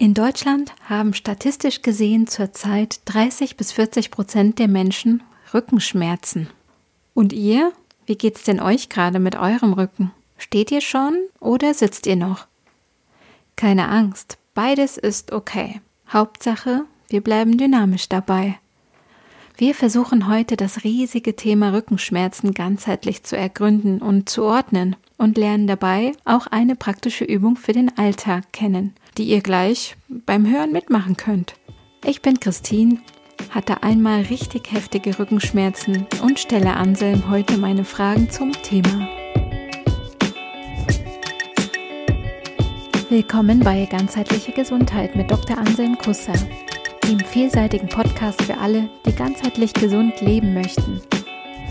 In 0.00 0.14
Deutschland 0.14 0.72
haben 0.88 1.12
statistisch 1.12 1.82
gesehen 1.82 2.28
zurzeit 2.28 3.00
30 3.06 3.56
bis 3.56 3.72
40 3.72 4.12
Prozent 4.12 4.60
der 4.60 4.68
Menschen 4.68 5.24
Rückenschmerzen. 5.52 6.48
Und 7.14 7.32
ihr? 7.32 7.72
Wie 8.06 8.14
geht's 8.14 8.44
denn 8.44 8.60
euch 8.60 8.88
gerade 8.88 9.18
mit 9.18 9.34
eurem 9.34 9.72
Rücken? 9.72 10.12
Steht 10.36 10.70
ihr 10.70 10.82
schon 10.82 11.18
oder 11.40 11.74
sitzt 11.74 12.06
ihr 12.06 12.14
noch? 12.14 12.46
Keine 13.56 13.88
Angst, 13.88 14.38
beides 14.54 14.98
ist 14.98 15.32
okay. 15.32 15.80
Hauptsache, 16.08 16.84
wir 17.08 17.20
bleiben 17.20 17.58
dynamisch 17.58 18.08
dabei. 18.08 18.60
Wir 19.56 19.74
versuchen 19.74 20.28
heute 20.28 20.56
das 20.56 20.84
riesige 20.84 21.34
Thema 21.34 21.72
Rückenschmerzen 21.72 22.54
ganzheitlich 22.54 23.24
zu 23.24 23.36
ergründen 23.36 24.00
und 24.00 24.28
zu 24.28 24.44
ordnen 24.44 24.94
und 25.16 25.36
lernen 25.36 25.66
dabei 25.66 26.12
auch 26.24 26.46
eine 26.46 26.76
praktische 26.76 27.24
Übung 27.24 27.56
für 27.56 27.72
den 27.72 27.98
Alltag 27.98 28.52
kennen, 28.52 28.94
die 29.18 29.24
ihr 29.24 29.40
gleich 29.40 29.96
beim 30.08 30.48
Hören 30.48 30.70
mitmachen 30.70 31.16
könnt. 31.16 31.54
Ich 32.04 32.22
bin 32.22 32.38
Christine, 32.38 32.98
hatte 33.50 33.82
einmal 33.82 34.22
richtig 34.22 34.70
heftige 34.70 35.18
Rückenschmerzen 35.18 36.06
und 36.22 36.38
stelle 36.38 36.74
Anselm 36.74 37.28
heute 37.28 37.58
meine 37.58 37.84
Fragen 37.84 38.30
zum 38.30 38.52
Thema. 38.52 39.08
Willkommen 43.08 43.60
bei 43.60 43.86
Ganzheitliche 43.86 44.52
Gesundheit 44.52 45.16
mit 45.16 45.30
Dr. 45.30 45.58
Anselm 45.58 45.98
Kusser, 45.98 46.34
dem 47.08 47.18
vielseitigen 47.18 47.88
Podcast 47.88 48.42
für 48.42 48.58
alle, 48.58 48.88
die 49.04 49.12
ganzheitlich 49.12 49.72
gesund 49.72 50.20
leben 50.20 50.54
möchten. 50.54 51.00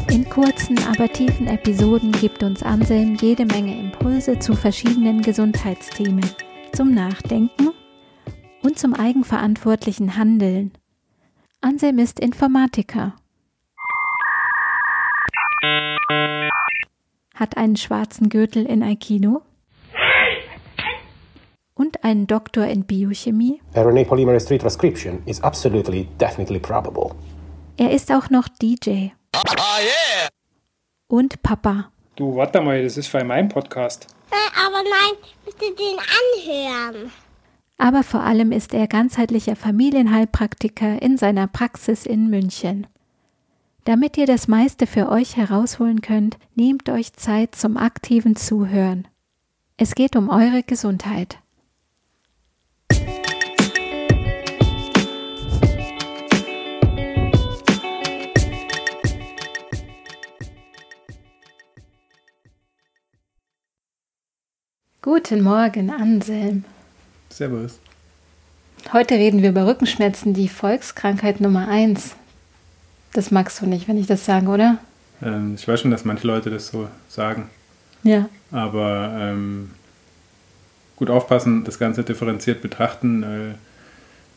In 0.10 0.28
kurzen, 0.28 0.78
aber 0.90 1.08
tiefen 1.08 1.48
Episoden 1.48 2.12
gibt 2.12 2.44
uns 2.44 2.62
Anselm 2.64 3.16
jede 3.22 3.46
Menge 3.46 3.80
Impulse 3.80 4.40
zu 4.40 4.54
verschiedenen 4.54 5.22
Gesundheitsthemen 5.22 6.26
zum 6.78 6.94
Nachdenken 6.94 7.72
und 8.62 8.78
zum 8.78 8.94
eigenverantwortlichen 8.94 10.16
Handeln. 10.16 10.74
Anselm 11.60 11.98
ist 11.98 12.20
Informatiker, 12.20 13.16
hat 17.34 17.58
einen 17.58 17.78
schwarzen 17.78 18.30
Gürtel 18.30 18.68
in 18.68 18.84
Aikido 18.84 19.42
und 21.74 22.04
einen 22.04 22.28
Doktor 22.28 22.68
in 22.68 22.86
Biochemie. 22.86 23.60
RNA 23.74 24.04
polymerase 24.04 24.48
3 24.50 24.60
transcription 24.60 25.24
is 25.26 25.42
absolutely 25.42 26.08
definitely 26.20 26.60
probable. 26.60 27.16
Er 27.78 27.90
ist 27.90 28.12
auch 28.12 28.30
noch 28.30 28.48
DJ. 28.50 29.08
Ah, 29.34 29.80
yeah. 29.82 30.30
Und 31.08 31.42
Papa. 31.42 31.92
Du, 32.18 32.36
warte 32.36 32.62
mal, 32.62 32.82
das 32.82 32.98
ist 32.98 33.10
für 33.10 33.24
meinen 33.24 33.48
Podcast. 33.48 34.08
Äh, 34.32 34.66
aber 34.66 34.78
nein, 34.78 35.32
bitte 35.46 35.72
den 35.76 36.00
anhören. 36.00 37.12
Aber 37.78 38.02
vor 38.02 38.22
allem 38.22 38.52
ist 38.52 38.74
er 38.74 38.88
ganzheitlicher 38.88 39.56
Familienheilpraktiker 39.56 41.00
in 41.00 41.18
seiner 41.18 41.46
Praxis 41.46 42.08
in 42.08 42.28
München. 42.32 42.88
Damit 43.86 44.18
ihr 44.18 44.26
das 44.26 44.48
meiste 44.48 44.88
für 44.88 45.10
euch 45.10 45.38
herausholen 45.38 46.02
könnt, 46.02 46.40
nehmt 46.56 46.90
euch 46.90 47.14
Zeit 47.14 47.54
zum 47.54 47.78
aktiven 47.78 48.36
Zuhören. 48.36 49.08
Es 49.78 49.94
geht 49.94 50.16
um 50.16 50.30
eure 50.30 50.64
Gesundheit. 50.64 51.38
Guten 65.10 65.42
Morgen, 65.42 65.90
Anselm. 65.90 66.66
Servus. 67.30 67.80
Heute 68.92 69.14
reden 69.16 69.42
wir 69.42 69.52
über 69.52 69.66
Rückenschmerzen, 69.66 70.34
die 70.34 70.50
Volkskrankheit 70.50 71.40
Nummer 71.40 71.70
1. 71.70 72.14
Das 73.14 73.32
magst 73.32 73.62
du 73.62 73.68
nicht, 73.68 73.88
wenn 73.88 73.98
ich 73.98 74.08
das 74.08 74.26
sage, 74.26 74.48
oder? 74.48 74.80
Ähm, 75.22 75.56
ich 75.56 75.66
weiß 75.66 75.80
schon, 75.80 75.92
dass 75.92 76.04
manche 76.04 76.28
Leute 76.28 76.50
das 76.50 76.68
so 76.68 76.90
sagen. 77.08 77.50
Ja. 78.04 78.28
Aber 78.52 79.16
ähm, 79.18 79.72
gut 80.98 81.10
aufpassen, 81.10 81.64
das 81.64 81.80
Ganze 81.80 82.04
differenziert 82.04 82.62
betrachten. 82.62 83.24
Äh, 83.24 83.54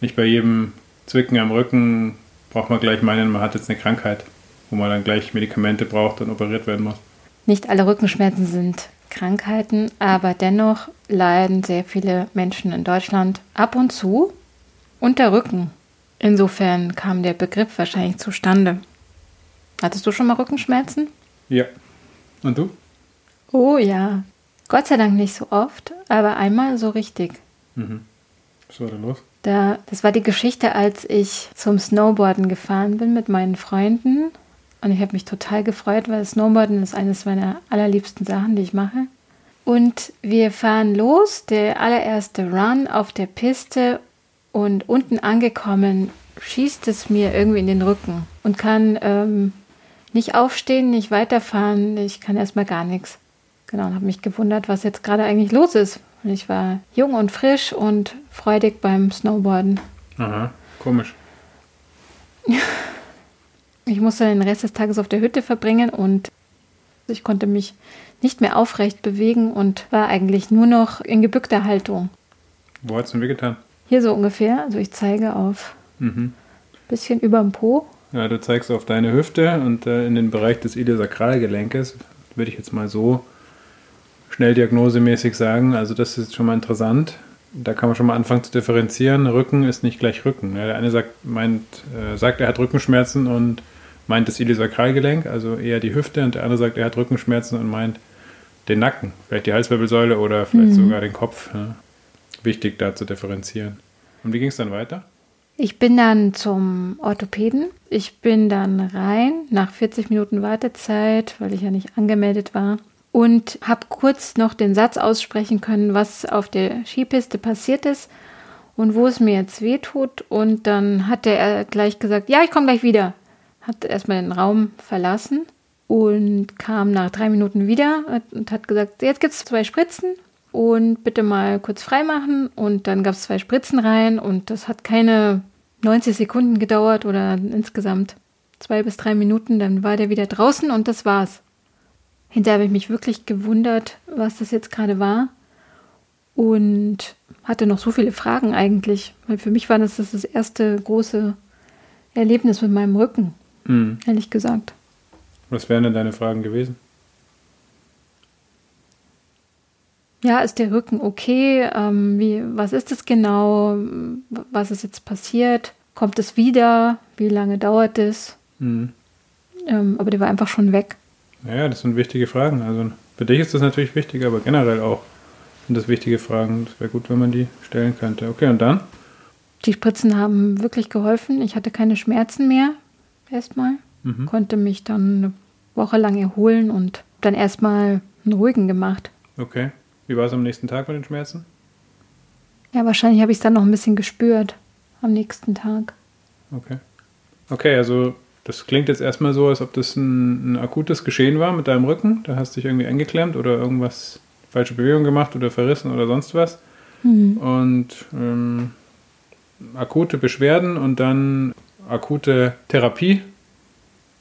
nicht 0.01 0.15
bei 0.15 0.25
jedem 0.25 0.73
Zwicken 1.07 1.37
am 1.39 1.51
Rücken 1.51 2.15
braucht 2.51 2.71
man 2.71 2.79
gleich 2.79 3.03
meinen, 3.03 3.33
man 3.33 3.43
hat 3.43 3.57
jetzt 3.57 3.69
eine 3.69 3.77
Krankheit, 3.81 4.23
wo 4.71 4.77
man 4.77 4.89
dann 4.89 5.03
gleich 5.03 5.35
Medikamente 5.35 5.85
braucht 5.85 6.21
und 6.21 6.31
operiert 6.31 6.69
werden 6.69 6.85
muss. 6.85 6.97
Nicht 7.47 7.69
alle 7.69 7.89
Rückenschmerzen 7.89 8.47
sind 8.47 8.89
Krankheiten, 9.11 9.91
aber 9.99 10.35
dennoch 10.35 10.89
leiden 11.09 11.63
sehr 11.63 11.85
viele 11.85 12.29
Menschen 12.35 12.73
in 12.73 12.85
Deutschland 12.85 13.41
ab 13.55 13.77
und 13.77 13.93
zu 13.93 14.33
unter 15.01 15.33
Rücken. 15.33 15.71
Insofern 16.19 16.95
kam 16.95 17.23
der 17.23 17.35
Begriff 17.35 17.79
wahrscheinlich 17.79 18.19
zustande. 18.19 18.79
Hattest 19.83 20.07
du 20.07 20.13
schon 20.13 20.27
mal 20.27 20.35
Rückenschmerzen? 20.35 21.09
Ja. 21.49 21.65
Und 22.43 22.59
du? 22.59 22.71
Oh 23.53 23.79
ja. 23.79 24.23
Gott 24.69 24.87
sei 24.87 24.97
Dank 24.97 25.15
nicht 25.15 25.35
so 25.35 25.49
oft, 25.51 25.93
aber 26.09 26.37
einmal 26.37 26.79
so 26.79 26.91
richtig. 26.91 27.33
Mhm. 27.75 28.05
Was 28.69 28.81
war 28.81 28.89
da 28.89 28.97
los? 28.97 29.23
Da, 29.43 29.79
das 29.87 30.05
war 30.05 30.13
die 30.13 30.23
Geschichte, 30.23 30.75
als 30.75 31.05
ich 31.09 31.49
zum 31.55 31.79
Snowboarden 31.79 32.49
gefahren 32.49 32.99
bin 32.99 33.15
mit 33.15 33.29
meinen 33.29 33.57
Freunden 33.57 34.31
und 34.83 34.93
ich 34.93 35.01
habe 35.01 35.13
mich 35.13 35.25
total 35.25 35.63
gefreut, 35.63 36.09
weil 36.09 36.25
Snowboarden 36.25 36.83
ist 36.83 36.95
eines 36.95 37.25
meiner 37.25 37.61
allerliebsten 37.69 38.27
Sachen, 38.27 38.57
die 38.57 38.63
ich 38.63 38.73
mache. 38.73 39.07
Und 39.65 40.13
wir 40.23 40.51
fahren 40.51 40.95
los, 40.95 41.45
der 41.47 41.81
allererste 41.81 42.51
Run 42.51 42.87
auf 42.87 43.13
der 43.13 43.27
Piste 43.27 44.01
und 44.53 44.89
unten 44.89 45.19
angekommen 45.19 46.11
schießt 46.41 46.89
es 46.89 47.11
mir 47.11 47.35
irgendwie 47.35 47.59
in 47.59 47.67
den 47.67 47.83
Rücken 47.83 48.27
und 48.43 48.57
kann 48.57 48.99
ähm, 49.03 49.53
nicht 50.13 50.35
aufstehen, 50.35 50.91
nicht 50.91 51.11
weiterfahren. 51.11 51.97
Ich 51.99 52.21
kann 52.21 52.37
erstmal 52.37 52.65
gar 52.65 52.85
nichts. 52.85 53.19
Genau, 53.67 53.87
und 53.87 53.95
habe 53.95 54.07
mich 54.07 54.23
gewundert, 54.23 54.69
was 54.69 54.83
jetzt 54.83 55.05
gerade 55.05 55.23
eigentlich 55.25 55.53
los 55.53 55.75
ist. 55.75 56.01
Und 56.25 56.31
ich 56.31 56.49
war 56.49 56.81
jung 56.95 57.15
und 57.15 57.31
frisch 57.31 57.73
und 57.73 58.17
freudig 58.31 58.81
beim 58.81 59.11
Snowboarden. 59.11 59.79
Aha, 60.19 60.51
komisch. 60.79 61.15
Ich 63.91 64.01
musste 64.01 64.25
den 64.25 64.41
Rest 64.41 64.63
des 64.63 64.73
Tages 64.73 64.99
auf 64.99 65.09
der 65.09 65.19
Hütte 65.19 65.43
verbringen 65.43 65.91
und 65.91 66.31
ich 67.09 67.25
konnte 67.25 67.49
mich 67.49 67.75
nicht 68.23 68.41
mehr 68.41 68.57
aufrecht 68.57 69.03
bewegen 69.03 69.53
und 69.53 69.87
war 69.91 70.07
eigentlich 70.07 70.53
nur 70.53 70.67
noch 70.67 71.01
in 71.01 71.23
gebückter 71.23 71.65
Haltung. 71.65 72.09
Wo 72.83 72.97
hat 72.97 73.07
es 73.07 73.11
denn 73.11 73.21
wehgetan? 73.21 73.57
Hier 73.89 74.01
so 74.01 74.15
ungefähr. 74.15 74.63
Also 74.63 74.79
ich 74.79 74.93
zeige 74.93 75.35
auf 75.35 75.75
mhm. 75.99 76.35
bisschen 76.89 77.19
über 77.19 77.41
dem 77.41 77.51
Po. 77.51 77.85
Ja, 78.13 78.29
du 78.29 78.41
zeigst 78.41 78.71
auf 78.71 78.85
deine 78.85 79.13
Hüfte 79.13 79.61
und 79.61 79.89
äh, 79.89 80.07
in 80.07 80.15
den 80.15 80.31
Bereich 80.31 80.61
des 80.61 80.77
Iliosakralgelenkes, 80.77 81.97
würde 82.37 82.51
ich 82.53 82.57
jetzt 82.57 82.73
mal 82.73 82.87
so 82.87 83.25
schnell 84.29 84.55
diagnosemäßig 84.55 85.37
sagen. 85.37 85.75
Also 85.75 85.95
das 85.95 86.17
ist 86.17 86.37
schon 86.37 86.47
mal 86.47 86.55
interessant. 86.55 87.15
Da 87.53 87.75
kann 87.75 87.89
man 87.89 87.97
schon 87.97 88.07
mal 88.07 88.15
anfangen 88.15 88.45
zu 88.45 88.53
differenzieren. 88.53 89.27
Rücken 89.27 89.65
ist 89.65 89.83
nicht 89.83 89.99
gleich 89.99 90.25
Rücken. 90.25 90.57
Ja, 90.57 90.67
der 90.67 90.77
eine 90.77 90.93
sagt, 90.93 91.25
meint, 91.25 91.65
äh, 91.93 92.17
sagt, 92.17 92.41
er 92.41 92.47
hat 92.47 92.61
Rückenschmerzen 92.61 93.27
und 93.27 93.63
meint 94.11 94.27
das 94.27 94.41
Iliosakralgelenk, 94.41 95.27
also 95.27 95.55
eher 95.55 95.79
die 95.79 95.95
Hüfte, 95.95 96.25
und 96.25 96.35
der 96.35 96.43
andere 96.43 96.59
sagt, 96.59 96.77
er 96.77 96.85
hat 96.85 96.97
Rückenschmerzen 96.97 97.59
und 97.59 97.71
meint 97.71 97.99
den 98.69 98.81
Nacken, 98.81 99.13
vielleicht 99.29 99.47
die 99.47 99.53
Halswirbelsäule 99.53 100.19
oder 100.19 100.45
vielleicht 100.47 100.73
mhm. 100.73 100.85
sogar 100.85 101.01
den 101.01 101.13
Kopf. 101.13 101.49
Ja. 101.55 101.77
Wichtig 102.43 102.79
da 102.79 102.95
zu 102.95 103.05
differenzieren. 103.05 103.79
Und 104.25 104.33
wie 104.33 104.41
ging 104.41 104.49
es 104.49 104.57
dann 104.57 104.73
weiter? 104.73 105.05
Ich 105.57 105.79
bin 105.79 105.97
dann 105.97 106.35
zum 106.35 106.99
Orthopäden. 107.01 107.67
Ich 107.89 108.19
bin 108.19 108.49
dann 108.49 108.81
rein 108.81 109.33
nach 109.51 109.71
40 109.71 110.11
Minuten 110.11 110.43
Wartezeit, 110.43 111.37
weil 111.39 111.55
ich 111.55 111.61
ja 111.61 111.71
nicht 111.71 111.97
angemeldet 111.97 112.55
war. 112.55 112.79
Und 113.13 113.59
habe 113.63 113.87
kurz 113.89 114.37
noch 114.37 114.55
den 114.55 114.75
Satz 114.75 114.97
aussprechen 114.97 115.61
können, 115.61 115.95
was 115.95 116.25
auf 116.25 116.49
der 116.49 116.85
Skipiste 116.85 117.39
passiert 117.39 117.87
ist 117.87 118.11
und 118.77 118.95
wo 118.95 119.07
es 119.07 119.21
mir 119.21 119.35
jetzt 119.35 119.63
weh 119.63 119.79
tut. 119.79 120.25
Und 120.29 120.67
dann 120.67 121.07
hat 121.09 121.27
er 121.27 121.65
gleich 121.65 121.99
gesagt, 121.99 122.29
ja, 122.29 122.43
ich 122.43 122.51
komme 122.51 122.67
gleich 122.67 122.83
wieder 122.83 123.15
hat 123.63 123.85
erstmal 123.85 124.23
den 124.23 124.33
Raum 124.33 124.73
verlassen 124.79 125.47
und 125.87 126.59
kam 126.59 126.93
nach 126.93 127.11
drei 127.11 127.29
Minuten 127.29 127.67
wieder 127.67 128.23
und 128.31 128.51
hat 128.53 128.69
gesagt, 128.69 129.03
jetzt 129.03 129.21
gibt 129.21 129.33
es 129.33 129.45
zwei 129.45 129.65
Spritzen 129.65 130.15
und 130.53 131.05
bitte 131.05 131.23
mal 131.23 131.59
kurz 131.61 131.83
freimachen. 131.83 132.49
Und 132.55 132.87
dann 132.87 133.03
gab 133.03 133.15
es 133.15 133.23
zwei 133.23 133.39
Spritzen 133.39 133.79
rein 133.79 134.19
und 134.19 134.51
das 134.51 134.69
hat 134.69 134.85
keine 134.85 135.43
90 135.83 136.17
Sekunden 136.17 136.59
gedauert 136.59 137.05
oder 137.05 137.35
insgesamt 137.35 138.17
zwei 138.59 138.83
bis 138.83 138.97
drei 138.97 139.15
Minuten. 139.15 139.59
Dann 139.59 139.83
war 139.83 139.97
der 139.97 140.11
wieder 140.11 140.27
draußen 140.27 140.71
und 140.71 140.89
das 140.89 141.05
war's. 141.05 141.43
Hinterher 142.29 142.55
habe 142.55 142.65
ich 142.65 142.71
mich 142.71 142.91
wirklich 142.91 143.27
gewundert, 143.27 143.99
was 144.07 144.39
das 144.39 144.53
jetzt 144.53 144.71
gerade 144.71 145.01
war 145.01 145.29
und 146.37 147.17
hatte 147.43 147.67
noch 147.67 147.79
so 147.79 147.91
viele 147.91 148.13
Fragen 148.13 148.55
eigentlich, 148.55 149.15
weil 149.27 149.39
für 149.39 149.51
mich 149.51 149.69
war 149.69 149.79
das 149.79 149.97
das, 149.97 150.25
erste 150.25 150.77
große 150.77 151.37
Erlebnis 152.15 152.63
mit 152.63 152.71
meinem 152.71 152.97
Rücken. 152.97 153.35
Mhm. 153.71 153.99
Ehrlich 154.07 154.31
gesagt. 154.31 154.73
Was 155.49 155.69
wären 155.69 155.85
denn 155.85 155.95
deine 155.95 156.13
Fragen 156.13 156.43
gewesen? 156.43 156.77
ja, 160.23 160.41
ist 160.41 160.59
der 160.59 160.71
Rücken 160.71 161.01
okay? 161.01 161.69
Ähm, 161.75 162.19
wie, 162.19 162.43
was 162.55 162.73
ist 162.73 162.93
es 162.93 163.05
genau? 163.05 163.77
Was 164.51 164.71
ist 164.71 164.83
jetzt 164.83 165.05
passiert? 165.05 165.73
Kommt 165.95 166.19
es 166.19 166.37
wieder? 166.37 166.99
Wie 167.17 167.29
lange 167.29 167.59
dauert 167.59 167.99
es? 167.99 168.37
Mhm. 168.59 168.91
Ähm, 169.67 169.97
aber 169.99 170.11
der 170.11 170.21
war 170.21 170.29
einfach 170.29 170.49
schon 170.49 170.73
weg. 170.73 170.97
Ja, 171.47 171.69
das 171.69 171.81
sind 171.81 171.97
wichtige 171.97 172.27
Fragen. 172.27 172.63
Also 172.63 172.91
für 173.17 173.25
dich 173.25 173.41
ist 173.41 173.55
das 173.55 173.63
natürlich 173.63 173.95
wichtig, 173.95 174.25
aber 174.25 174.41
generell 174.41 174.81
auch 174.81 175.03
sind 175.67 175.77
das 175.77 175.89
wichtige 175.89 176.19
Fragen. 176.19 176.67
Das 176.67 176.81
wäre 176.81 176.91
gut, 176.91 177.09
wenn 177.09 177.19
man 177.19 177.33
die 177.33 177.47
stellen 177.63 177.97
könnte. 177.99 178.29
Okay, 178.29 178.49
und 178.49 178.61
dann? 178.61 178.81
Die 179.65 179.73
Spritzen 179.73 180.17
haben 180.17 180.63
wirklich 180.63 180.91
geholfen. 180.91 181.41
Ich 181.43 181.57
hatte 181.57 181.71
keine 181.71 181.97
Schmerzen 181.97 182.49
mehr. 182.49 182.73
Erstmal. 183.31 183.75
Mhm. 184.03 184.27
Konnte 184.27 184.57
mich 184.57 184.85
dann 184.85 185.17
eine 185.17 185.33
Woche 185.75 185.97
lang 185.97 186.17
erholen 186.17 186.71
und 186.71 187.05
dann 187.21 187.35
erstmal 187.35 188.01
einen 188.25 188.33
ruhigen 188.33 188.69
gemacht. 188.69 189.11
Okay. 189.37 189.71
Wie 190.07 190.17
war 190.17 190.27
es 190.27 190.33
am 190.33 190.43
nächsten 190.43 190.67
Tag 190.69 190.89
mit 190.89 190.97
den 190.97 191.05
Schmerzen? 191.05 191.45
Ja, 192.73 192.85
wahrscheinlich 192.85 193.21
habe 193.23 193.33
ich 193.33 193.39
es 193.39 193.43
dann 193.43 193.53
noch 193.53 193.63
ein 193.63 193.71
bisschen 193.71 193.97
gespürt 193.97 194.57
am 195.03 195.13
nächsten 195.13 195.55
Tag. 195.55 195.93
Okay. 196.51 196.79
Okay, 197.49 197.77
also 197.77 198.15
das 198.45 198.67
klingt 198.67 198.89
jetzt 198.89 199.01
erstmal 199.01 199.33
so, 199.35 199.49
als 199.49 199.61
ob 199.61 199.73
das 199.73 199.97
ein, 199.97 200.53
ein 200.53 200.57
akutes 200.57 201.05
Geschehen 201.05 201.39
war 201.39 201.53
mit 201.53 201.69
deinem 201.69 201.85
Rücken. 201.85 202.23
Da 202.25 202.37
hast 202.37 202.57
du 202.57 202.61
dich 202.61 202.67
irgendwie 202.67 202.87
eingeklemmt 202.87 203.37
oder 203.37 203.57
irgendwas, 203.57 204.21
falsche 204.51 204.75
Bewegung 204.75 205.05
gemacht 205.05 205.37
oder 205.37 205.51
verrissen 205.51 205.93
oder 205.93 206.07
sonst 206.07 206.35
was. 206.35 206.59
Und 207.03 207.89
ähm, 208.13 208.73
akute 209.75 210.19
Beschwerden 210.19 210.77
und 210.77 211.01
dann 211.01 211.55
akute 211.91 212.55
Therapie, 212.69 213.23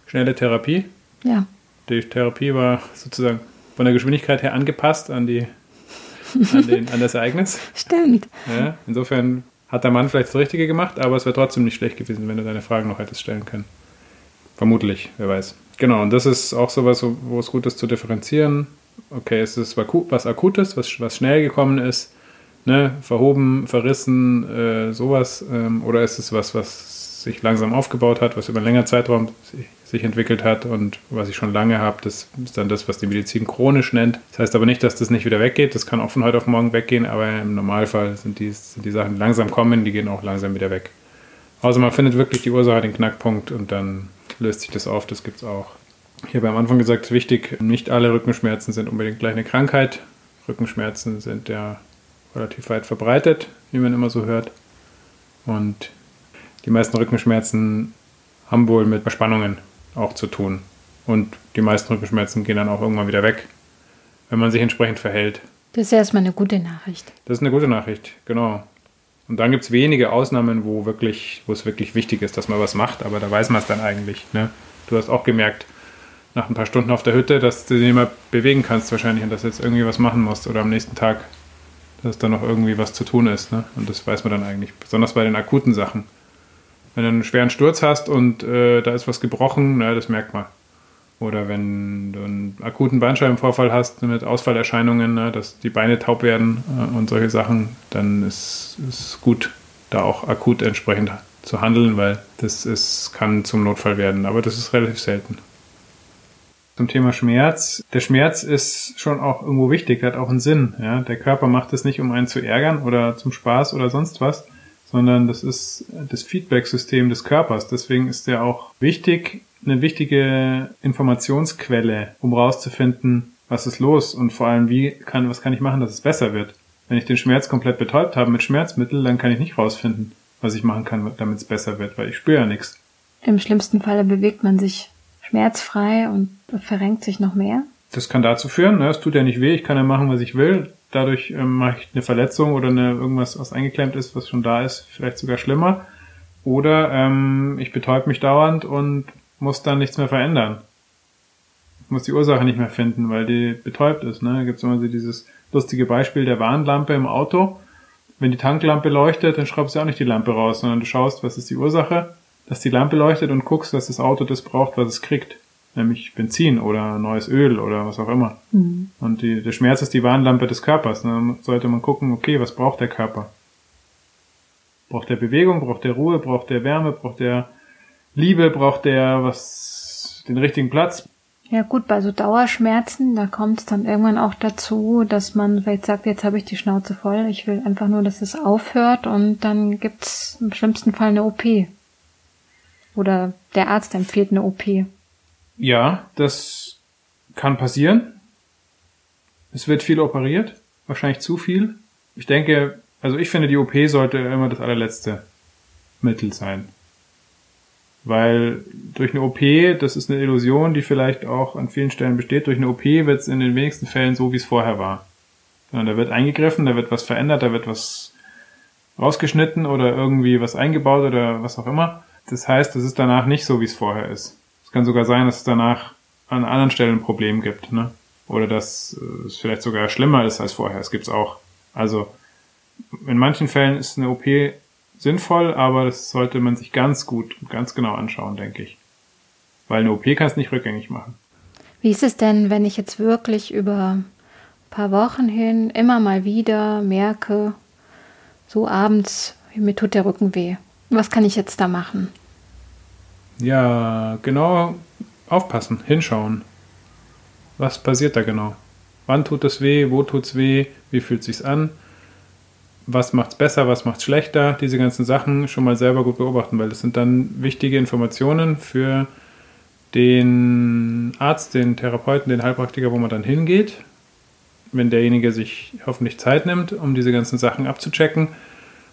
schnelle 0.08 0.36
Therapie. 0.36 0.86
Ja, 1.24 1.46
Die 1.90 2.02
Therapie 2.02 2.54
war 2.54 2.82
sozusagen 2.94 3.40
von 3.76 3.86
der 3.86 3.94
Geschwindigkeit 3.94 4.42
her 4.44 4.54
angepasst 4.54 5.10
an, 5.10 5.28
die, 5.28 5.48
an, 6.54 6.68
den, 6.68 6.90
an 6.90 7.00
das 7.00 7.14
Ereignis. 7.14 7.60
stimmt. 7.76 8.28
Ja, 8.48 8.78
insofern 8.88 9.44
hat 9.70 9.84
der 9.84 9.92
Mann 9.92 10.10
vielleicht 10.10 10.30
das 10.30 10.36
Richtige 10.36 10.68
gemacht, 10.68 11.00
aber 11.00 11.16
es 11.16 11.26
wäre 11.26 11.36
trotzdem 11.36 11.64
nicht 11.64 11.76
schlecht 11.76 11.98
gewesen, 11.98 12.28
wenn 12.28 12.38
du 12.38 12.44
deine 12.44 12.62
Fragen 12.62 12.90
noch 12.90 13.00
hättest 13.00 13.22
stellen 13.22 13.46
können. 13.46 13.66
Vermutlich, 14.58 15.10
wer 15.18 15.30
weiß. 15.30 15.56
Genau, 15.78 16.02
und 16.02 16.10
das 16.10 16.26
ist 16.26 16.54
auch 16.54 16.70
sowas, 16.70 17.04
wo 17.04 17.40
es 17.40 17.48
gut 17.48 17.66
ist 17.66 17.78
zu 17.80 17.88
differenzieren. 17.88 18.68
Okay, 19.12 19.42
ist 19.42 19.56
es 19.58 19.78
was 19.78 19.88
was 20.10 20.26
Akutes, 20.26 20.76
was, 20.76 21.00
was 21.00 21.16
schnell 21.16 21.42
gekommen 21.42 21.78
ist, 21.78 22.12
ne, 22.66 22.92
verhoben, 23.02 23.68
verrissen, 23.68 24.50
äh, 24.50 24.94
sowas, 24.94 25.46
ähm, 25.50 25.84
oder 25.86 26.04
ist 26.04 26.20
es 26.20 26.34
was, 26.34 26.54
was 26.54 26.99
sich 27.24 27.42
langsam 27.42 27.74
aufgebaut 27.74 28.22
hat, 28.22 28.38
was 28.38 28.50
über 28.50 28.60
einen 28.60 28.66
längeren 28.66 28.88
Zeitraum 28.88 29.30
sich, 29.86 30.04
entwickelt 30.04 30.44
hat 30.44 30.66
und 30.66 31.00
was 31.10 31.30
ich 31.30 31.36
schon 31.36 31.52
lange 31.52 31.80
habe, 31.80 31.98
das 32.04 32.28
ist 32.44 32.58
dann 32.58 32.70
das, 32.70 32.88
was 32.88 33.00
die 33.00 33.08
Medizin 33.08 33.48
chronisch 33.48 33.92
nennt. 33.92 34.20
Das 34.32 34.40
heißt 34.40 34.56
aber 34.56 34.68
nicht, 34.68 34.84
dass 34.84 34.96
das 34.96 35.10
nicht 35.10 35.26
wieder 35.26 35.40
weggeht, 35.40 35.74
das 35.74 35.88
kann 35.88 36.00
auch 36.00 36.12
von 36.12 36.24
heute 36.24 36.38
auf 36.38 36.46
morgen 36.46 36.74
weggehen, 36.74 37.08
aber 37.08 37.28
im 37.28 37.56
Normalfall 37.56 38.16
sind 38.16 38.38
die, 38.38 38.52
sind 38.52 38.86
die 38.86 38.92
Sachen, 38.92 39.18
langsam 39.18 39.50
kommen, 39.50 39.84
die 39.86 39.92
gehen 39.92 40.08
auch 40.08 40.22
langsam 40.22 40.54
wieder 40.54 40.70
weg. 40.70 40.92
Also 41.62 41.80
man 41.80 41.92
findet 41.92 42.16
wirklich 42.16 42.44
die 42.44 42.52
Ursache, 42.52 42.82
den 42.82 42.94
Knackpunkt 42.94 43.52
und 43.52 43.72
dann 43.72 44.10
löst 44.40 44.62
sich 44.62 44.70
das 44.70 44.88
auf, 44.88 45.08
das 45.08 45.24
gibt 45.24 45.38
es 45.38 45.44
auch. 45.44 45.72
Ich 46.28 46.36
habe 46.36 46.50
am 46.50 46.58
Anfang 46.58 46.78
gesagt, 46.78 47.12
wichtig, 47.12 47.60
nicht 47.60 47.90
alle 47.90 48.14
Rückenschmerzen 48.14 48.74
sind 48.74 48.90
unbedingt 48.90 49.20
gleich 49.20 49.34
eine 49.34 49.44
Krankheit. 49.44 50.02
Rückenschmerzen 50.48 51.20
sind 51.20 51.50
ja 51.50 51.80
relativ 52.36 52.70
weit 52.70 52.86
verbreitet, 52.86 53.48
wie 53.72 53.80
man 53.80 53.94
immer 53.94 54.10
so 54.10 54.26
hört. 54.26 54.52
Und 55.46 55.90
die 56.66 56.72
meisten 56.72 56.98
Rückenschmerzen 56.98 57.94
haben 58.50 58.68
wohl 58.68 58.86
mit 58.86 59.04
Verspannungen 59.04 59.58
auch 59.96 60.14
zu 60.14 60.28
tun. 60.28 60.62
Und 61.06 61.36
die 61.56 61.62
meisten 61.62 61.92
Rückenschmerzen 61.92 62.44
gehen 62.44 62.58
dann 62.58 62.70
auch 62.70 62.82
irgendwann 62.82 63.08
wieder 63.08 63.24
weg, 63.24 63.48
wenn 64.30 64.40
man 64.40 64.52
sich 64.52 64.62
entsprechend 64.62 65.00
verhält. 65.00 65.42
Das 65.74 65.88
ist 65.88 65.94
erstmal 65.94 66.24
eine 66.24 66.34
gute 66.34 66.60
Nachricht. 66.60 67.12
Das 67.26 67.38
ist 67.38 67.42
eine 67.42 67.52
gute 67.52 67.68
Nachricht, 67.68 68.12
genau. 68.26 68.64
Und 69.28 69.38
dann 69.38 69.52
gibt 69.52 69.64
es 69.64 69.72
wenige 69.72 70.12
Ausnahmen, 70.12 70.66
wo, 70.66 70.86
wirklich, 70.86 71.44
wo 71.46 71.54
es 71.54 71.66
wirklich 71.66 71.94
wichtig 71.94 72.24
ist, 72.24 72.36
dass 72.38 72.48
man 72.48 72.60
was 72.60 72.74
macht, 72.74 73.04
aber 73.04 73.20
da 73.20 73.30
weiß 73.30 73.50
man 73.52 73.62
es 73.62 73.68
dann 73.68 73.80
eigentlich. 73.80 74.26
Ne? 74.34 74.50
Du 74.88 74.98
hast 74.98 75.10
auch 75.10 75.24
gemerkt, 75.24 75.68
nach 76.34 76.50
ein 76.50 76.56
paar 76.56 76.66
Stunden 76.66 76.90
auf 76.90 77.04
der 77.04 77.14
Hütte, 77.14 77.40
dass 77.40 77.68
du 77.68 77.76
dich 77.76 77.84
nicht 77.84 77.94
mehr 77.94 78.12
bewegen 78.32 78.64
kannst 78.64 78.92
wahrscheinlich 78.92 79.24
und 79.24 79.30
dass 79.30 79.42
du 79.42 79.48
jetzt 79.48 79.64
irgendwie 79.64 79.86
was 79.86 80.00
machen 80.00 80.22
musst 80.22 80.48
oder 80.48 80.62
am 80.62 80.70
nächsten 80.70 80.96
Tag, 80.96 81.24
dass 82.02 82.18
da 82.18 82.28
noch 82.28 82.42
irgendwie 82.42 82.78
was 82.78 82.94
zu 82.94 83.04
tun 83.04 83.28
ist. 83.28 83.52
Ne? 83.52 83.64
Und 83.76 83.88
das 83.88 84.06
weiß 84.06 84.24
man 84.24 84.32
dann 84.32 84.44
eigentlich, 84.44 84.74
besonders 84.74 85.14
bei 85.14 85.24
den 85.24 85.36
akuten 85.36 85.74
Sachen. 85.74 86.06
Wenn 86.96 87.04
du 87.04 87.10
einen 87.10 87.24
schweren 87.24 87.50
Sturz 87.50 87.84
hast 87.84 88.10
und 88.10 88.44
äh, 88.44 88.82
da 88.82 88.94
ist 88.94 89.08
was 89.08 89.20
gebrochen, 89.20 89.78
na, 89.78 89.94
das 89.94 90.10
merkt 90.10 90.34
man. 90.34 90.46
Oder 91.20 91.50
wenn 91.50 92.14
du 92.14 92.20
einen 92.20 92.58
akuten 92.62 93.00
Bandscheibenvorfall 93.00 93.74
hast 93.74 94.02
mit 94.04 94.24
Ausfallerscheinungen, 94.24 95.14
ne, 95.14 95.32
dass 95.32 95.60
die 95.60 95.70
Beine 95.70 96.00
taub 96.00 96.24
werden 96.24 96.64
äh, 96.78 96.98
und 96.98 97.10
solche 97.10 97.30
Sachen, 97.30 97.76
dann 97.90 98.26
ist 98.26 98.78
es 98.88 99.20
gut, 99.22 99.52
da 99.90 100.02
auch 100.04 100.28
akut 100.28 100.62
entsprechend 100.62 101.12
zu 101.42 101.62
handeln, 101.62 101.98
weil 101.98 102.20
das 102.38 102.66
ist, 102.66 103.12
kann 103.14 103.44
zum 103.44 103.64
Notfall 103.64 103.98
werden. 103.98 104.26
Aber 104.26 104.42
das 104.42 104.58
ist 104.58 104.74
relativ 104.74 105.00
selten. 105.00 105.38
Zum 106.78 106.88
Thema 106.88 107.12
Schmerz. 107.12 107.84
Der 107.92 108.00
Schmerz 108.00 108.44
ist 108.44 108.98
schon 108.98 109.20
auch 109.20 109.42
irgendwo 109.42 109.70
wichtig, 109.70 110.02
hat 110.02 110.16
auch 110.16 110.30
einen 110.30 110.40
Sinn. 110.40 110.76
Ja? 110.80 111.02
Der 111.02 111.18
Körper 111.18 111.48
macht 111.48 111.74
es 111.74 111.84
nicht, 111.84 112.00
um 112.00 112.14
einen 112.14 112.28
zu 112.28 112.40
ärgern 112.40 112.84
oder 112.84 113.18
zum 113.18 113.34
Spaß 113.34 113.74
oder 113.74 113.90
sonst 113.90 114.22
was, 114.22 114.48
sondern 114.92 115.28
das 115.28 115.44
ist 115.44 115.86
das 116.10 116.24
Feedback-System 116.24 117.10
des 117.10 117.24
Körpers. 117.24 117.68
Deswegen 117.68 118.08
ist 118.08 118.28
der 118.28 118.44
auch 118.44 118.72
wichtig, 118.80 119.42
eine 119.66 119.82
wichtige 119.82 120.70
Informationsquelle, 120.82 122.16
um 122.20 122.34
rauszufinden, 122.34 123.34
was 123.50 123.68
ist 123.68 123.80
los 123.80 124.16
und 124.16 124.32
vor 124.32 124.48
allem, 124.48 124.70
wie 124.70 124.92
kann, 124.92 125.30
was 125.30 125.42
kann 125.42 125.54
ich 125.54 125.60
machen, 125.60 125.82
dass 125.82 125.92
es 125.92 126.02
besser 126.02 126.34
wird. 126.34 126.54
Wenn 126.88 126.98
ich 126.98 127.06
den 127.06 127.18
Schmerz 127.18 127.50
komplett 127.50 127.78
betäubt 127.78 128.16
habe 128.16 128.32
mit 128.32 128.42
Schmerzmittel, 128.42 129.04
dann 129.04 129.18
kann 129.18 129.32
ich 129.32 129.40
nicht 129.40 129.58
rausfinden, 129.58 130.14
was 130.42 130.56
ich 130.56 130.64
machen 130.64 130.86
kann, 130.86 131.12
damit 131.18 131.38
es 131.38 131.46
besser 131.46 131.78
wird, 131.78 131.98
weil 131.98 132.10
ich 132.10 132.18
spüre 132.18 132.42
ja 132.42 132.46
nichts. 132.46 132.80
Im 133.22 133.40
schlimmsten 133.40 133.82
Falle 133.82 134.04
bewegt 134.04 134.44
man 134.44 134.58
sich 134.58 134.90
schmerzfrei 135.22 136.10
und 136.10 136.30
verrenkt 136.64 137.04
sich 137.04 137.20
noch 137.20 137.36
mehr. 137.36 137.64
Das 137.92 138.08
kann 138.10 138.22
dazu 138.22 138.48
führen, 138.50 138.80
ne, 138.80 138.90
es 138.90 139.00
tut 139.00 139.16
ja 139.16 139.24
nicht 139.24 139.42
weh, 139.42 139.54
ich 139.54 139.64
kann 139.64 139.78
ja 139.78 139.84
machen, 139.84 140.10
was 140.10 140.22
ich 140.22 140.36
will. 140.36 140.72
Dadurch 140.92 141.32
ähm, 141.32 141.58
mache 141.58 141.80
ich 141.80 141.88
eine 141.94 142.02
Verletzung 142.02 142.54
oder 142.54 142.70
eine, 142.70 142.92
irgendwas, 142.92 143.38
was 143.40 143.54
eingeklemmt 143.54 143.96
ist, 143.96 144.16
was 144.16 144.28
schon 144.28 144.42
da 144.42 144.64
ist, 144.64 144.88
vielleicht 144.90 145.20
sogar 145.20 145.38
schlimmer. 145.38 145.86
Oder 146.44 146.92
ähm, 146.92 147.58
ich 147.60 147.72
betäub 147.72 148.08
mich 148.08 148.20
dauernd 148.20 148.66
und 148.66 149.06
muss 149.40 149.62
dann 149.62 149.78
nichts 149.78 149.98
mehr 149.98 150.08
verändern. 150.08 150.62
Ich 151.86 151.92
muss 151.92 152.04
die 152.04 152.12
Ursache 152.12 152.44
nicht 152.44 152.58
mehr 152.58 152.70
finden, 152.70 153.10
weil 153.10 153.26
die 153.26 153.54
betäubt 153.54 154.04
ist. 154.04 154.24
Ne? 154.24 154.34
Da 154.34 154.44
gibt 154.44 154.58
es 154.58 154.64
immer 154.64 154.80
so 154.80 154.88
dieses 154.88 155.28
lustige 155.52 155.86
Beispiel 155.86 156.26
der 156.26 156.40
Warnlampe 156.40 156.94
im 156.94 157.08
Auto. 157.08 157.60
Wenn 158.20 158.32
die 158.32 158.38
Tanklampe 158.38 158.90
leuchtet, 158.90 159.38
dann 159.38 159.46
schraubst 159.46 159.76
du 159.76 159.80
auch 159.80 159.86
nicht 159.86 160.00
die 160.00 160.04
Lampe 160.04 160.32
raus, 160.32 160.62
sondern 160.62 160.80
du 160.80 160.86
schaust, 160.86 161.24
was 161.24 161.38
ist 161.38 161.50
die 161.50 161.56
Ursache, 161.56 162.16
dass 162.48 162.60
die 162.60 162.70
Lampe 162.70 162.96
leuchtet 162.96 163.32
und 163.32 163.46
guckst, 163.46 163.74
dass 163.74 163.88
das 163.88 164.00
Auto 164.00 164.26
das 164.26 164.42
braucht, 164.42 164.78
was 164.78 164.88
es 164.88 165.02
kriegt. 165.02 165.38
Nämlich 165.80 166.14
Benzin 166.14 166.60
oder 166.60 167.00
neues 167.00 167.30
Öl 167.30 167.58
oder 167.58 167.86
was 167.86 168.00
auch 168.00 168.10
immer. 168.10 168.36
Und 169.00 169.22
die, 169.22 169.42
der 169.42 169.54
Schmerz 169.54 169.82
ist 169.82 169.94
die 169.94 170.04
Warnlampe 170.04 170.46
des 170.46 170.62
Körpers. 170.62 171.04
Dann 171.04 171.40
sollte 171.42 171.70
man 171.70 171.82
gucken, 171.82 172.12
okay, 172.12 172.38
was 172.38 172.54
braucht 172.54 172.82
der 172.82 172.90
Körper? 172.90 173.30
Braucht 174.90 175.10
der 175.10 175.16
Bewegung, 175.16 175.62
braucht 175.62 175.86
der 175.86 175.94
Ruhe, 175.94 176.20
braucht 176.20 176.50
der 176.50 176.66
Wärme, 176.66 176.92
braucht 176.92 177.22
der 177.22 177.48
Liebe, 178.14 178.50
braucht 178.50 178.84
der 178.84 179.24
was, 179.24 180.26
den 180.28 180.38
richtigen 180.38 180.70
Platz? 180.70 181.08
Ja 181.50 181.62
gut, 181.62 181.88
bei 181.88 182.02
so 182.02 182.12
Dauerschmerzen, 182.12 183.16
da 183.16 183.26
kommt 183.26 183.60
es 183.60 183.66
dann 183.66 183.86
irgendwann 183.86 184.18
auch 184.18 184.34
dazu, 184.34 185.06
dass 185.08 185.34
man 185.34 185.64
vielleicht 185.64 185.86
sagt, 185.86 186.06
jetzt 186.06 186.26
habe 186.26 186.38
ich 186.38 186.44
die 186.44 186.58
Schnauze 186.58 186.94
voll, 186.94 187.28
ich 187.30 187.48
will 187.48 187.64
einfach 187.66 187.88
nur, 187.88 188.04
dass 188.04 188.22
es 188.22 188.36
aufhört 188.36 189.08
und 189.08 189.46
dann 189.46 189.80
gibt's 189.80 190.38
im 190.42 190.52
schlimmsten 190.52 190.92
Fall 190.92 191.10
eine 191.10 191.24
OP. 191.24 191.44
Oder 192.96 193.34
der 193.56 193.70
Arzt 193.70 193.96
empfiehlt 193.96 194.32
eine 194.32 194.44
OP. 194.44 194.64
Ja, 195.60 196.10
das 196.16 196.78
kann 197.36 197.58
passieren. 197.58 198.20
Es 199.52 199.68
wird 199.68 199.84
viel 199.84 200.00
operiert, 200.00 200.56
wahrscheinlich 200.88 201.20
zu 201.20 201.38
viel. 201.38 201.76
Ich 202.16 202.26
denke, 202.26 202.80
also 203.02 203.18
ich 203.18 203.30
finde, 203.30 203.50
die 203.50 203.58
OP 203.58 203.74
sollte 203.88 204.18
immer 204.18 204.48
das 204.48 204.62
allerletzte 204.62 205.24
Mittel 206.02 206.32
sein. 206.32 206.70
Weil 208.06 208.64
durch 208.96 209.12
eine 209.12 209.22
OP, 209.22 209.40
das 209.80 209.98
ist 209.98 210.10
eine 210.10 210.22
Illusion, 210.22 210.74
die 210.74 210.82
vielleicht 210.82 211.26
auch 211.26 211.58
an 211.58 211.68
vielen 211.68 211.92
Stellen 211.92 212.16
besteht, 212.16 212.48
durch 212.48 212.58
eine 212.58 212.70
OP 212.70 212.86
wird 212.86 213.20
es 213.20 213.28
in 213.28 213.42
den 213.42 213.56
wenigsten 213.56 213.86
Fällen 213.86 214.16
so, 214.16 214.32
wie 214.32 214.38
es 214.38 214.46
vorher 214.46 214.80
war. 214.80 215.06
Sondern 215.72 215.88
da 215.88 215.98
wird 215.98 216.10
eingegriffen, 216.10 216.66
da 216.66 216.76
wird 216.78 216.90
was 216.90 217.04
verändert, 217.04 217.44
da 217.44 217.52
wird 217.52 217.68
was 217.68 218.14
rausgeschnitten 218.98 219.66
oder 219.66 219.94
irgendwie 219.94 220.40
was 220.40 220.56
eingebaut 220.56 221.06
oder 221.06 221.44
was 221.44 221.60
auch 221.60 221.68
immer. 221.68 222.06
Das 222.30 222.48
heißt, 222.48 222.78
es 222.78 222.86
ist 222.86 222.98
danach 222.98 223.26
nicht 223.26 223.46
so, 223.46 223.60
wie 223.60 223.66
es 223.66 223.76
vorher 223.76 224.08
ist. 224.08 224.39
Es 224.70 224.74
kann 224.74 224.86
sogar 224.86 225.04
sein, 225.04 225.26
dass 225.26 225.38
es 225.38 225.44
danach 225.44 225.96
an 226.28 226.46
anderen 226.46 226.70
Stellen 226.70 226.98
ein 226.98 227.02
Problem 227.02 227.42
gibt, 227.42 227.72
ne? 227.72 227.90
Oder 228.28 228.46
dass 228.46 228.96
äh, 229.02 229.26
es 229.26 229.38
vielleicht 229.38 229.64
sogar 229.64 229.90
schlimmer 229.90 230.26
ist 230.26 230.40
als 230.40 230.54
vorher. 230.54 230.80
Es 230.80 230.92
gibt's 230.92 231.10
auch. 231.10 231.38
Also 231.74 232.14
in 233.08 233.18
manchen 233.18 233.48
Fällen 233.48 233.78
ist 233.78 233.98
eine 233.98 234.10
OP 234.10 234.26
sinnvoll, 235.00 235.56
aber 235.56 235.86
das 235.86 236.12
sollte 236.12 236.40
man 236.40 236.56
sich 236.56 236.72
ganz 236.72 237.08
gut 237.08 237.36
ganz 237.50 237.74
genau 237.74 237.96
anschauen, 237.96 238.38
denke 238.38 238.62
ich. 238.62 238.78
Weil 239.70 239.80
eine 239.80 239.92
OP 239.92 240.04
kannst 240.16 240.38
nicht 240.38 240.52
rückgängig 240.52 240.92
machen. 240.92 241.16
Wie 241.82 241.90
ist 241.90 242.04
es 242.04 242.16
denn, 242.16 242.52
wenn 242.52 242.64
ich 242.64 242.78
jetzt 242.78 243.00
wirklich 243.00 243.52
über 243.52 243.98
paar 244.70 244.92
Wochen 244.92 245.28
hin 245.28 245.72
immer 245.72 246.00
mal 246.00 246.26
wieder 246.26 246.84
merke, 246.84 247.56
so 248.48 248.68
abends, 248.68 249.34
mir 249.56 249.76
tut 249.76 249.96
der 249.96 250.06
Rücken 250.06 250.36
weh. 250.36 250.58
Was 250.92 251.10
kann 251.10 251.26
ich 251.26 251.36
jetzt 251.36 251.60
da 251.60 251.68
machen? 251.68 252.10
Ja, 253.40 254.18
genau 254.22 254.76
aufpassen, 255.30 255.80
hinschauen. 255.86 256.42
Was 257.58 257.78
passiert 257.78 258.16
da 258.16 258.24
genau? 258.24 258.56
Wann 259.06 259.26
tut 259.26 259.44
es 259.44 259.62
weh? 259.62 259.90
Wo 259.90 260.04
tut 260.04 260.26
es 260.26 260.36
weh? 260.36 260.68
Wie 260.92 261.02
fühlt 261.02 261.22
es 261.22 261.26
sich 261.26 261.46
an? 261.46 261.70
Was 262.86 263.14
macht 263.14 263.32
es 263.32 263.38
besser? 263.38 263.68
Was 263.68 263.86
macht 263.86 263.98
es 263.98 264.04
schlechter? 264.04 264.54
Diese 264.60 264.78
ganzen 264.78 265.06
Sachen 265.06 265.48
schon 265.48 265.64
mal 265.64 265.76
selber 265.76 266.04
gut 266.04 266.18
beobachten, 266.18 266.58
weil 266.60 266.70
das 266.70 266.80
sind 266.80 266.98
dann 266.98 267.30
wichtige 267.42 267.78
Informationen 267.78 268.58
für 268.58 269.08
den 269.94 271.14
Arzt, 271.20 271.54
den 271.54 271.76
Therapeuten, 271.76 272.30
den 272.30 272.44
Heilpraktiker, 272.44 272.92
wo 272.92 272.98
man 272.98 273.10
dann 273.10 273.24
hingeht, 273.24 273.74
wenn 274.72 274.90
derjenige 274.90 275.32
sich 275.32 275.74
hoffentlich 275.86 276.20
Zeit 276.20 276.46
nimmt, 276.46 276.74
um 276.74 276.94
diese 276.94 277.12
ganzen 277.12 277.38
Sachen 277.38 277.68
abzuchecken, 277.68 278.28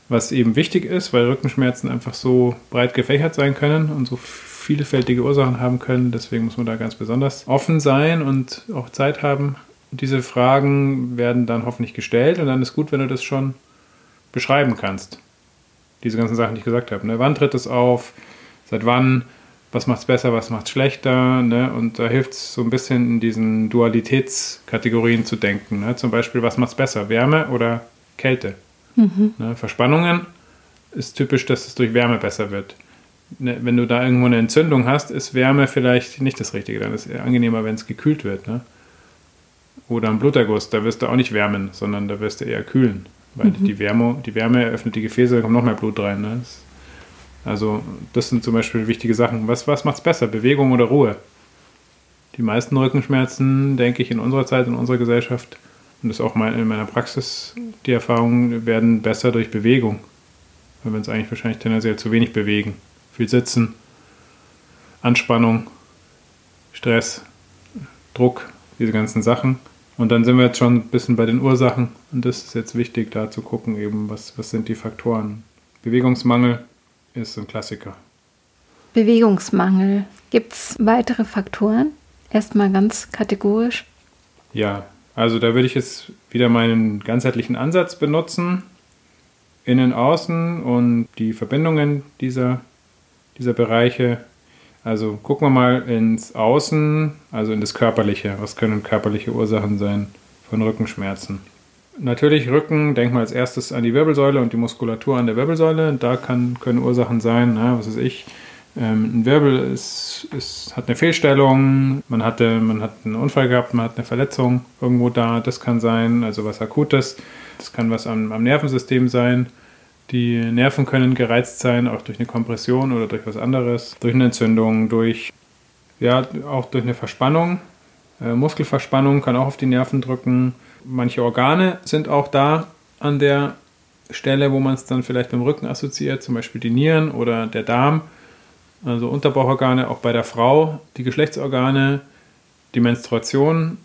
was 0.09 0.33
eben 0.33 0.57
wichtig 0.57 0.85
ist, 0.85 1.13
weil 1.13 1.27
Rückenschmerzen 1.27 1.91
einfach 1.91 2.15
so 2.15 2.55
breit 2.71 2.95
gefächert 2.95 3.35
sein 3.35 3.55
können 3.55 3.91
und 3.91 4.07
so 4.07 4.17
vielfältige 4.17 5.23
Ursachen 5.23 5.61
haben 5.61 5.79
können. 5.79 6.13
Deswegen 6.13 6.45
muss 6.45 6.57
man 6.57 6.67
da 6.67 6.77
ganz 6.77 6.95
besonders 6.95 7.47
offen 7.49 7.81
sein 7.81 8.23
und 8.23 8.63
auch 8.73 8.91
Zeit 8.91 9.23
haben. 9.23 9.57
Diese 9.91 10.23
Fragen 10.23 11.17
werden 11.17 11.47
dann 11.47 11.65
hoffentlich 11.65 11.95
gestellt 11.95 12.39
und 12.39 12.47
dann 12.47 12.63
ist 12.63 12.75
gut, 12.75 12.93
wenn 12.93 13.01
du 13.01 13.07
das 13.07 13.23
schon 13.23 13.55
beschreiben 14.33 14.77
kannst. 14.77 15.19
Diese 16.05 16.19
ganzen 16.19 16.37
Sachen, 16.37 16.55
die 16.55 16.59
ich 16.59 16.65
gesagt 16.65 16.93
habe. 16.93 17.07
Ne? 17.07 17.19
Wann 17.19 17.35
tritt 17.35 17.55
es 17.55 17.67
auf? 17.67 18.13
Seit 18.69 18.85
wann? 18.85 19.25
was 19.73 19.87
macht 19.87 20.01
es 20.01 20.05
besser, 20.07 20.33
was 20.33 20.51
macht 20.51 20.67
es 20.67 20.73
schlechter. 20.73 21.43
Ne? 21.43 21.73
Und 21.73 21.99
da 21.99 22.09
hilft 22.09 22.33
es 22.33 22.55
so 22.55 22.63
ein 22.63 22.71
bisschen 22.71 23.07
in 23.07 23.21
diesen 23.21 23.69
Dualitätskategorien 23.69 25.25
zu 25.25 25.37
denken. 25.37 25.81
Ne? 25.81 25.97
Zum 25.97 26.11
Beispiel, 26.11 26.43
was 26.43 26.57
macht 26.57 26.71
es 26.71 26.77
besser, 26.77 27.09
Wärme 27.09 27.49
oder 27.49 27.83
Kälte? 28.17 28.55
Mhm. 28.97 29.35
Ne? 29.39 29.57
Verspannungen 29.57 30.23
ist 30.93 31.17
typisch, 31.17 31.47
dass 31.47 31.67
es 31.67 31.75
durch 31.75 31.95
Wärme 31.95 32.19
besser 32.19 32.51
wird. 32.51 32.75
Ne? 33.39 33.59
Wenn 33.61 33.77
du 33.77 33.87
da 33.87 34.03
irgendwo 34.03 34.27
eine 34.27 34.39
Entzündung 34.39 34.87
hast, 34.87 35.11
ist 35.11 35.35
Wärme 35.35 35.67
vielleicht 35.69 36.21
nicht 36.21 36.41
das 36.41 36.55
Richtige. 36.55 36.81
Dann 36.81 36.95
ist 36.95 37.07
es 37.07 37.13
eher 37.13 37.25
angenehmer, 37.25 37.65
wenn 37.65 37.75
es 37.75 37.87
gekühlt 37.87 38.25
wird. 38.25 38.47
Ne? 38.47 38.61
Oder 39.89 40.09
ein 40.09 40.19
Bluterguss, 40.19 40.71
da 40.71 40.83
wirst 40.85 41.03
du 41.03 41.07
auch 41.07 41.17
nicht 41.17 41.33
wärmen, 41.33 41.69
sondern 41.73 42.09
da 42.09 42.19
wirst 42.19 42.41
du 42.41 42.45
eher 42.45 42.63
kühlen. 42.63 43.07
Weil 43.35 43.49
mhm. 43.49 43.65
die, 43.65 43.79
Wärme, 43.79 44.17
die 44.25 44.35
Wärme 44.35 44.65
eröffnet 44.65 44.97
die 44.97 45.03
Gefäße, 45.03 45.37
da 45.37 45.43
kommt 45.43 45.53
noch 45.53 45.63
mehr 45.63 45.75
Blut 45.75 45.99
rein. 46.01 46.23
Ne? 46.23 46.39
Das 46.41 46.61
also 47.47 47.83
das 48.13 48.29
sind 48.29 48.43
zum 48.43 48.55
Beispiel 48.55 48.89
wichtige 48.89 49.15
Sachen. 49.15 49.47
Was, 49.47 49.69
was 49.69 49.85
macht 49.85 49.99
es 49.99 50.03
besser, 50.03 50.27
Bewegung 50.27 50.73
oder 50.73 50.87
Ruhe? 50.87 51.17
Die 52.37 52.43
meisten 52.43 52.77
Rückenschmerzen, 52.77 53.77
denke 53.77 54.03
ich, 54.03 54.11
in 54.11 54.19
unserer 54.19 54.45
Zeit, 54.45 54.67
in 54.67 54.75
unserer 54.75 54.99
Gesellschaft, 54.99 55.57
und 56.03 56.11
das 56.11 56.19
ist 56.19 56.21
auch 56.21 56.37
in 56.37 56.69
meiner 56.69 56.85
Praxis 56.85 57.55
die 57.87 57.93
Erfahrung, 57.93 58.67
werden 58.67 59.03
besser 59.03 59.33
durch 59.33 59.51
Bewegung. 59.51 60.01
Weil 60.83 60.93
wir 60.93 60.99
uns 60.99 61.09
eigentlich 61.09 61.31
wahrscheinlich 61.31 61.59
tendenziell 61.59 61.97
zu 61.97 62.13
wenig 62.13 62.33
bewegen. 62.33 62.75
Viel 63.13 63.29
sitzen, 63.29 63.75
Anspannung, 65.03 65.69
Stress, 66.73 67.23
Druck, 68.15 68.49
diese 68.79 68.93
ganzen 68.93 69.23
Sachen. 69.23 69.59
Und 69.97 70.11
dann 70.11 70.25
sind 70.25 70.37
wir 70.37 70.47
jetzt 70.47 70.59
schon 70.59 70.77
ein 70.77 70.89
bisschen 70.89 71.17
bei 71.17 71.25
den 71.25 71.41
Ursachen. 71.41 71.89
Und 72.13 72.25
das 72.25 72.45
ist 72.45 72.55
jetzt 72.55 72.77
wichtig, 72.77 73.11
da 73.11 73.31
zu 73.31 73.41
gucken, 73.41 73.77
eben, 73.77 74.11
was, 74.11 74.37
was 74.37 74.51
sind 74.51 74.69
die 74.69 74.75
Faktoren. 74.75 75.43
Bewegungsmangel, 75.83 76.65
ist 77.15 77.39
ein 77.39 77.47
Klassiker. 77.47 77.97
Bewegungsmangel. 78.93 80.05
Gibt 80.31 80.53
es 80.53 80.77
weitere 80.79 81.25
Faktoren? 81.25 81.93
Erstmal 82.31 82.71
ganz 82.71 83.11
kategorisch. 83.11 83.87
Ja, 84.53 84.85
also 85.17 85.39
da 85.39 85.55
würde 85.55 85.67
ich 85.67 85.75
jetzt 85.75 86.13
wieder 86.31 86.51
meinen 86.51 87.01
ganzheitlichen 87.01 87.57
Ansatz 87.57 87.99
benutzen. 87.99 88.63
Innen, 89.65 89.93
Außen 89.93 90.63
und 90.63 91.09
die 91.19 91.33
Verbindungen 91.33 92.03
dieser, 92.21 92.61
dieser 93.39 93.55
Bereiche. 93.55 94.19
Also 94.85 95.19
gucken 95.21 95.47
wir 95.47 95.51
mal 95.51 95.89
ins 95.89 96.37
Außen, 96.37 97.13
also 97.33 97.53
in 97.53 97.61
das 97.61 97.75
Körperliche. 97.75 98.37
Was 98.39 98.55
können 98.55 98.85
körperliche 98.85 99.33
Ursachen 99.33 99.79
sein 99.79 100.07
von 100.49 100.63
Rückenschmerzen? 100.63 101.41
Natürlich 101.99 102.51
Rücken, 102.51 102.95
denk 102.95 103.15
mal 103.15 103.21
als 103.21 103.33
erstes 103.33 103.73
an 103.73 103.83
die 103.83 103.95
Wirbelsäule 103.95 104.41
und 104.41 104.53
die 104.53 104.59
Muskulatur 104.59 105.17
an 105.17 105.27
der 105.27 105.35
Wirbelsäule. 105.35 105.97
Da 105.99 106.17
kann, 106.17 106.59
können 106.61 106.79
Ursachen 106.79 107.21
sein, 107.21 107.55
na, 107.55 107.79
was 107.79 107.89
weiß 107.89 107.97
ich. 107.97 108.27
Ähm, 108.79 109.21
ein 109.21 109.25
Wirbel 109.25 109.73
ist, 109.73 110.27
ist, 110.37 110.77
hat 110.77 110.87
eine 110.87 110.97
Fehlstellung, 110.97 112.03
man, 112.09 112.23
hatte, 112.23 112.61
man 112.61 112.83
hat 112.83 112.93
einen 113.05 113.15
Unfall 113.15 113.49
gehabt, 113.49 113.75
man 113.75 113.87
hat 113.87 113.97
eine 113.97 114.05
Verletzung 114.05 114.65
irgendwo 114.81 115.11
da. 115.11 115.41
Das 115.41 115.61
kann 115.61 115.81
sein, 115.81 116.25
also 116.25 116.45
was 116.45 116.61
Akutes. 116.61 117.17
Das 117.59 117.73
kann 117.73 117.91
was 117.91 118.07
am, 118.07 118.33
am 118.33 118.43
Nervensystem 118.43 119.09
sein. 119.09 119.47
Die 120.11 120.39
Nerven 120.39 120.87
können 120.87 121.15
gereizt 121.15 121.59
sein, 121.59 121.89
auch 121.89 122.03
durch 122.03 122.19
eine 122.19 122.27
Kompression 122.27 122.93
oder 122.93 123.07
durch 123.07 123.27
was 123.27 123.37
anderes, 123.37 123.97
durch 124.01 124.15
eine 124.15 124.27
Entzündung, 124.27 124.89
durch, 124.89 125.33
ja, 125.99 126.27
auch 126.49 126.67
durch 126.67 126.85
eine 126.85 126.95
Verspannung. 126.95 127.61
Äh, 128.21 128.35
Muskelverspannung 128.35 129.23
kann 129.23 129.37
auch 129.37 129.47
auf 129.47 129.57
die 129.57 129.67
Nerven 129.67 130.01
drücken 130.01 130.55
manche 130.87 131.23
Organe 131.23 131.79
sind 131.85 132.09
auch 132.09 132.29
da 132.29 132.69
an 133.01 133.19
der 133.19 133.57
Stelle, 134.11 134.53
wo 134.53 134.61
man 134.61 134.75
es 134.75 134.85
dann 134.85 135.03
vielleicht 135.03 135.31
beim 135.31 135.43
Rücken 135.43 135.67
assoziiert, 135.67 136.23
zum 136.23 136.35
Beispiel 136.35 136.61
die 136.61 136.71
Nieren 136.71 137.11
oder 137.11 137.47
der 137.47 137.65
Darm, 137.65 138.03
also 138.87 139.09
Unterbauchorgane, 139.09 139.91
auch 139.91 139.99
bei 139.99 140.13
der 140.13 140.25
Frau, 140.25 140.81
die 140.97 141.03
Geschlechtsorgane, 141.03 142.01
die 142.75 142.81
Menstruation 142.81 143.79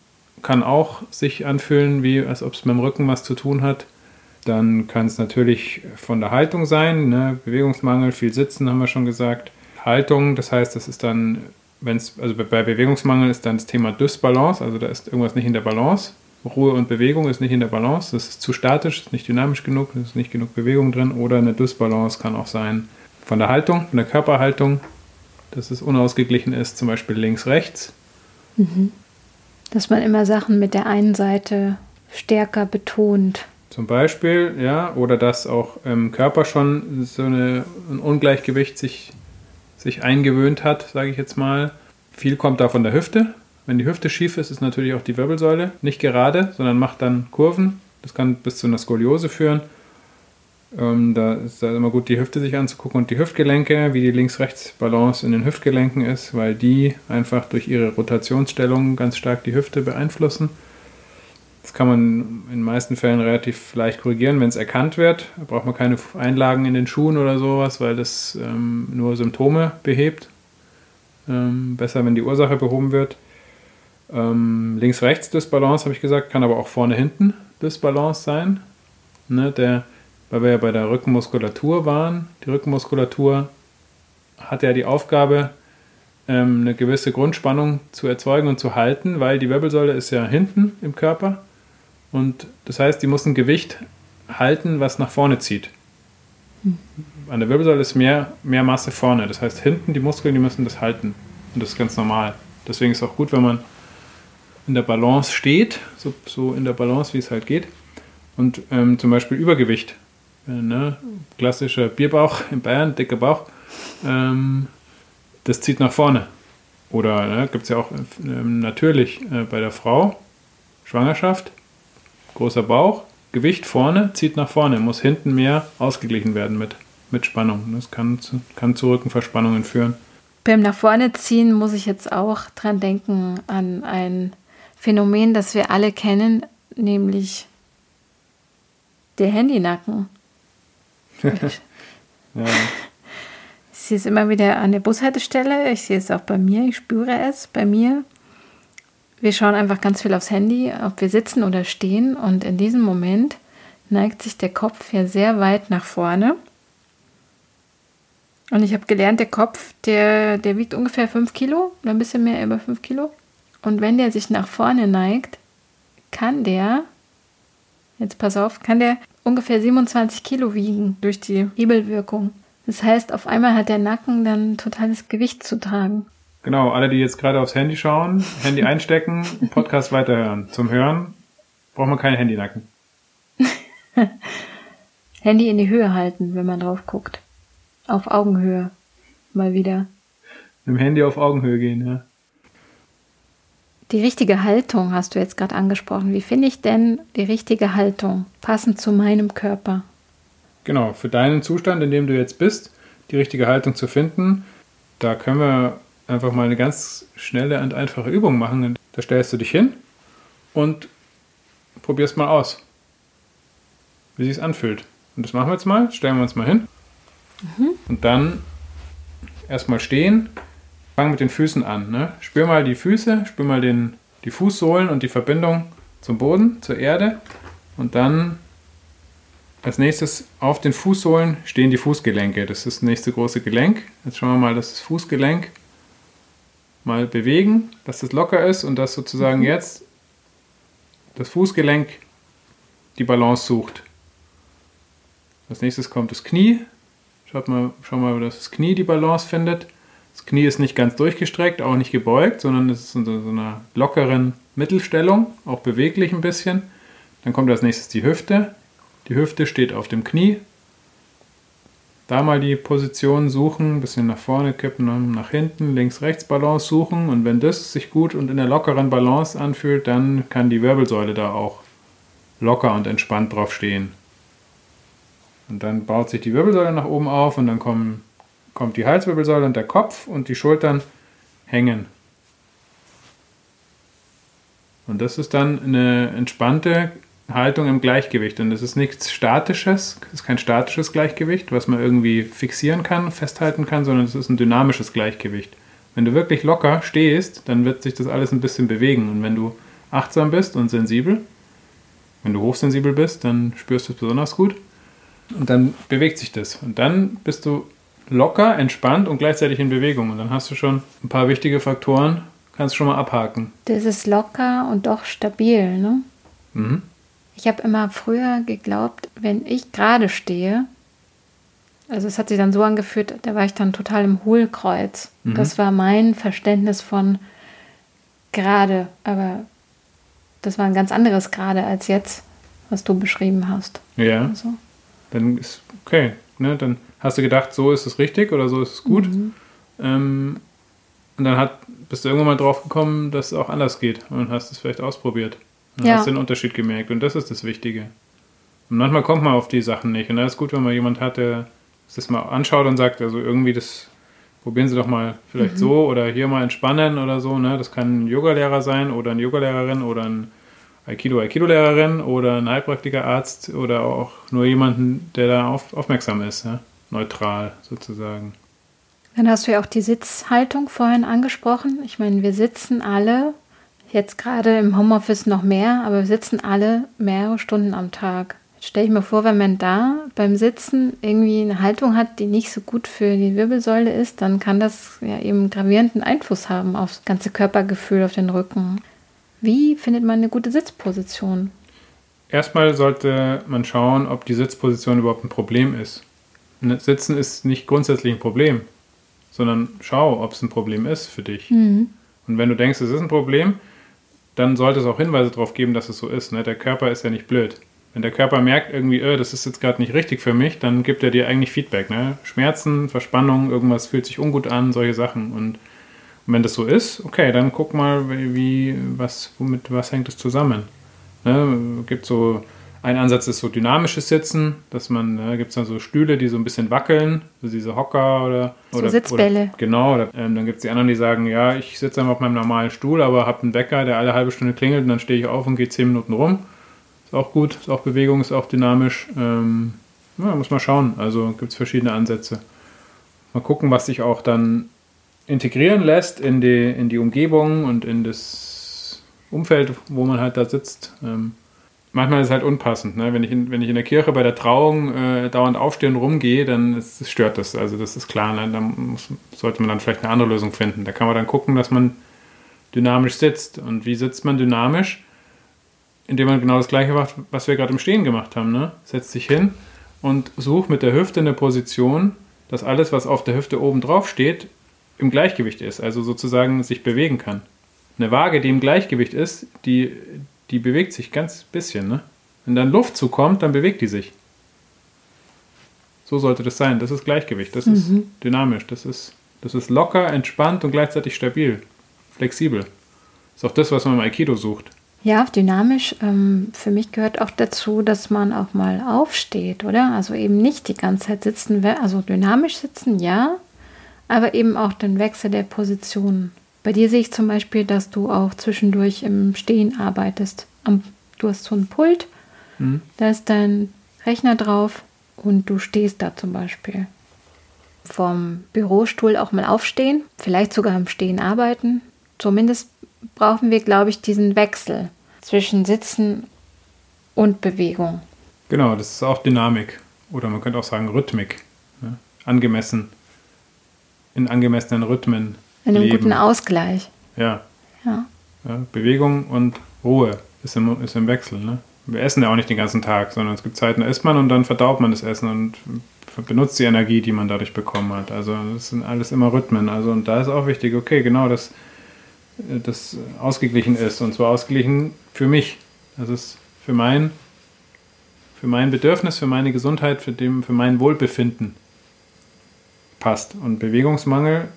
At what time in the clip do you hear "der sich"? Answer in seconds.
163.98-164.30, 351.18-351.96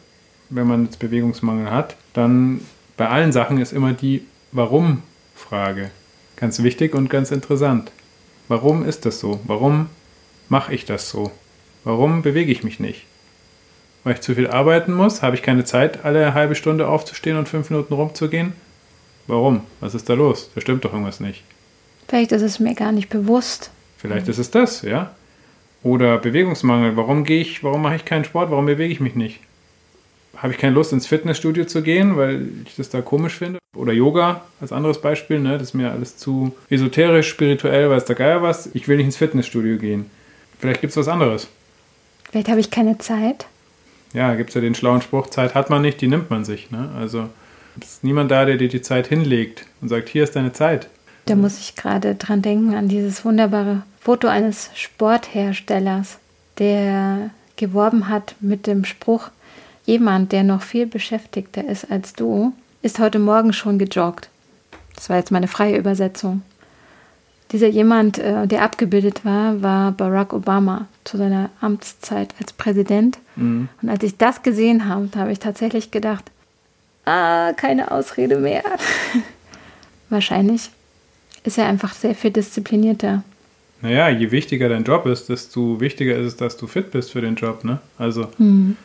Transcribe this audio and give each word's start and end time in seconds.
wenn 0.51 0.67
man 0.67 0.85
jetzt 0.85 0.99
Bewegungsmangel 0.99 1.71
hat, 1.71 1.97
dann 2.13 2.61
bei 2.97 3.09
allen 3.09 3.33
Sachen 3.33 3.59
ist 3.59 3.73
immer 3.73 3.93
die 3.93 4.23
Warum-Frage 4.53 5.91
ganz 6.37 6.63
wichtig 6.63 6.95
und 6.95 7.11
ganz 7.11 7.31
interessant. 7.31 7.91
Warum 8.49 8.85
ist 8.85 9.07
das 9.07 9.21
so? 9.21 9.41
Warum 9.45 9.89
mache 10.49 10.75
ich 10.75 10.85
das 10.85 11.09
so? 11.09 11.33
Warum 11.83 12.23
bewege 12.23 12.53
ich 12.53 12.63
mich 12.63 12.81
nicht? 12.81 13.05
Weil 14.05 14.15
ich 14.15 14.21
zu 14.21 14.35
viel 14.35 14.49
arbeiten 14.49 14.93
muss? 14.93 15.23
Habe 15.23 15.37
ich 15.37 15.43
keine 15.43 15.65
Zeit, 15.65 16.05
alle 16.05 16.35
halbe 16.35 16.55
Stunde 16.55 16.89
aufzustehen 16.89 17.39
und 17.39 17.49
fünf 17.49 17.71
Minuten 17.71 17.95
rumzugehen? 17.95 18.53
Warum? 19.27 19.63
Was 19.81 19.95
ist 19.95 20.09
da 20.09 20.15
los? 20.15 20.51
Da 20.55 20.61
stimmt 20.61 20.85
doch 20.85 20.93
irgendwas 20.93 21.21
nicht. 21.21 21.43
Vielleicht 22.07 22.33
ist 22.33 22.43
es 22.43 22.59
mir 22.59 22.75
gar 22.75 22.93
nicht 22.93 23.09
bewusst. 23.09 23.71
Vielleicht 23.97 24.29
ist 24.29 24.39
es 24.39 24.51
das, 24.51 24.83
ja. 24.83 25.15
Oder 25.85 26.19
Bewegungsmangel. 26.19 26.97
Warum 26.97 27.23
gehe 27.23 27.41
ich, 27.41 27.63
warum 27.63 27.83
mache 27.83 27.97
ich 27.97 28.05
keinen 28.05 28.25
Sport? 28.25 28.51
Warum 28.51 28.67
bewege 28.67 28.93
ich 28.93 29.01
mich 29.01 29.15
nicht? 29.15 29.39
habe 30.45 30.53
ich 30.53 30.59
keine 30.59 30.75
Lust 30.75 30.93
ins 30.93 31.07
Fitnessstudio 31.07 31.65
zu 31.65 31.83
gehen, 31.83 32.17
weil 32.19 32.49
ich 32.67 32.77
das 32.77 32.91
da 32.91 33.01
komisch 33.01 33.35
finde. 33.35 33.59
Oder 33.75 33.95
Yoga 33.95 34.43
als 34.61 34.73
anderes 34.73 35.01
Beispiel, 35.01 35.41
ne? 35.41 35.53
das 35.53 35.69
ist 35.69 35.75
mir 35.75 35.91
alles 35.91 36.19
zu 36.19 36.55
esoterisch, 36.69 37.29
spirituell, 37.29 37.89
weiß 37.89 38.05
der 38.05 38.15
Geier 38.15 38.43
was. 38.43 38.69
Ich 38.75 38.87
will 38.87 38.99
nicht 38.99 39.07
ins 39.07 39.17
Fitnessstudio 39.17 39.79
gehen. 39.79 40.11
Vielleicht 40.59 40.83
gibt 40.83 40.91
es 40.91 40.97
was 40.97 41.09
anderes. 41.09 41.49
Vielleicht 42.31 42.49
habe 42.49 42.61
ich 42.61 42.71
keine 42.71 42.99
Zeit. 42.99 43.47
Ja, 44.13 44.35
gibt 44.35 44.51
es 44.51 44.55
ja 44.55 44.61
den 44.61 44.75
schlauen 44.75 45.01
Spruch, 45.01 45.29
Zeit 45.29 45.55
hat 45.55 45.71
man 45.71 45.81
nicht, 45.81 46.01
die 46.03 46.09
nimmt 46.09 46.29
man 46.29 46.45
sich. 46.45 46.71
Ne? 46.71 46.91
Also 46.97 47.31
es 47.81 47.95
ist 47.95 48.05
niemand 48.05 48.31
da, 48.31 48.45
der 48.45 48.59
dir 48.59 48.69
die 48.69 48.83
Zeit 48.83 49.07
hinlegt 49.07 49.65
und 49.81 49.89
sagt, 49.89 50.11
hier 50.11 50.25
ist 50.25 50.37
deine 50.37 50.53
Zeit. 50.53 50.89
Da 51.25 51.37
muss 51.37 51.59
ich 51.59 51.75
gerade 51.75 52.17
dran 52.17 52.43
denken, 52.43 52.75
an 52.75 52.89
dieses 52.89 53.25
wunderbare 53.25 53.83
Foto 54.05 54.29
eines 54.29 54.71
Sportherstellers, 54.75 56.19
der 56.59 57.31
geworben 57.57 58.09
hat 58.09 58.37
mit 58.41 58.69
dem 58.69 58.85
Spruch, 58.85 59.31
Jemand, 59.87 60.33
der 60.33 60.45
noch 60.45 60.63
viel 60.63 60.87
beschäftigter 60.87 61.65
ist 61.65 61.91
als 61.91 62.15
du, 62.15 62.55
ist 62.81 62.99
heute 62.99 63.19
Morgen 63.19 63.53
schon 63.53 63.79
gejoggt. 63.79 64.31
Das 64.95 65.11
war 65.11 65.17
jetzt 65.17 65.31
meine 65.31 65.49
freie 65.49 65.77
Übersetzung. 65.77 66.43
Dieser 67.53 67.69
jemand, 67.69 68.19
äh, 68.19 68.47
der 68.47 68.63
abgebildet 68.63 69.25
war, 69.25 69.63
war 69.63 69.93
Barack 69.93 70.33
Obama 70.33 70.87
zu 71.05 71.19
seiner 71.19 71.51
Amtszeit 71.61 72.35
als 72.41 72.55
Präsident. 72.55 73.19
Mhm. 73.37 73.69
Und 73.83 73.89
als 73.91 74.03
ich 74.03 74.17
das 74.17 74.43
gesehen 74.43 74.89
habe, 74.89 75.09
habe 75.17 75.33
ich 75.33 75.39
tatsächlich 75.39 75.91
gedacht, 75.91 76.25
ah, 77.05 77.53
keine 77.53 77.91
Ausrede 77.91 78.37
mehr. 78.37 78.63
Wahrscheinlich 80.09 80.71
ist 81.45 81.59
er 81.59 81.67
einfach 81.67 81.93
sehr 81.93 82.15
viel 82.15 82.31
disziplinierter. 82.31 83.23
Naja, 83.85 84.09
je 84.09 84.31
wichtiger 84.31 84.71
dein 84.71 84.85
Job 84.85 85.05
ist, 85.05 85.29
desto 85.29 85.79
wichtiger 85.79 86.17
ist 86.17 86.27
es, 86.27 86.37
dass 86.37 86.57
du 86.57 86.67
fit 86.67 86.91
bist 86.91 87.13
für 87.13 87.21
den 87.21 87.35
Job. 87.35 87.65
Ne? 87.65 87.81
Also 87.99 88.29
mhm. 88.39 88.79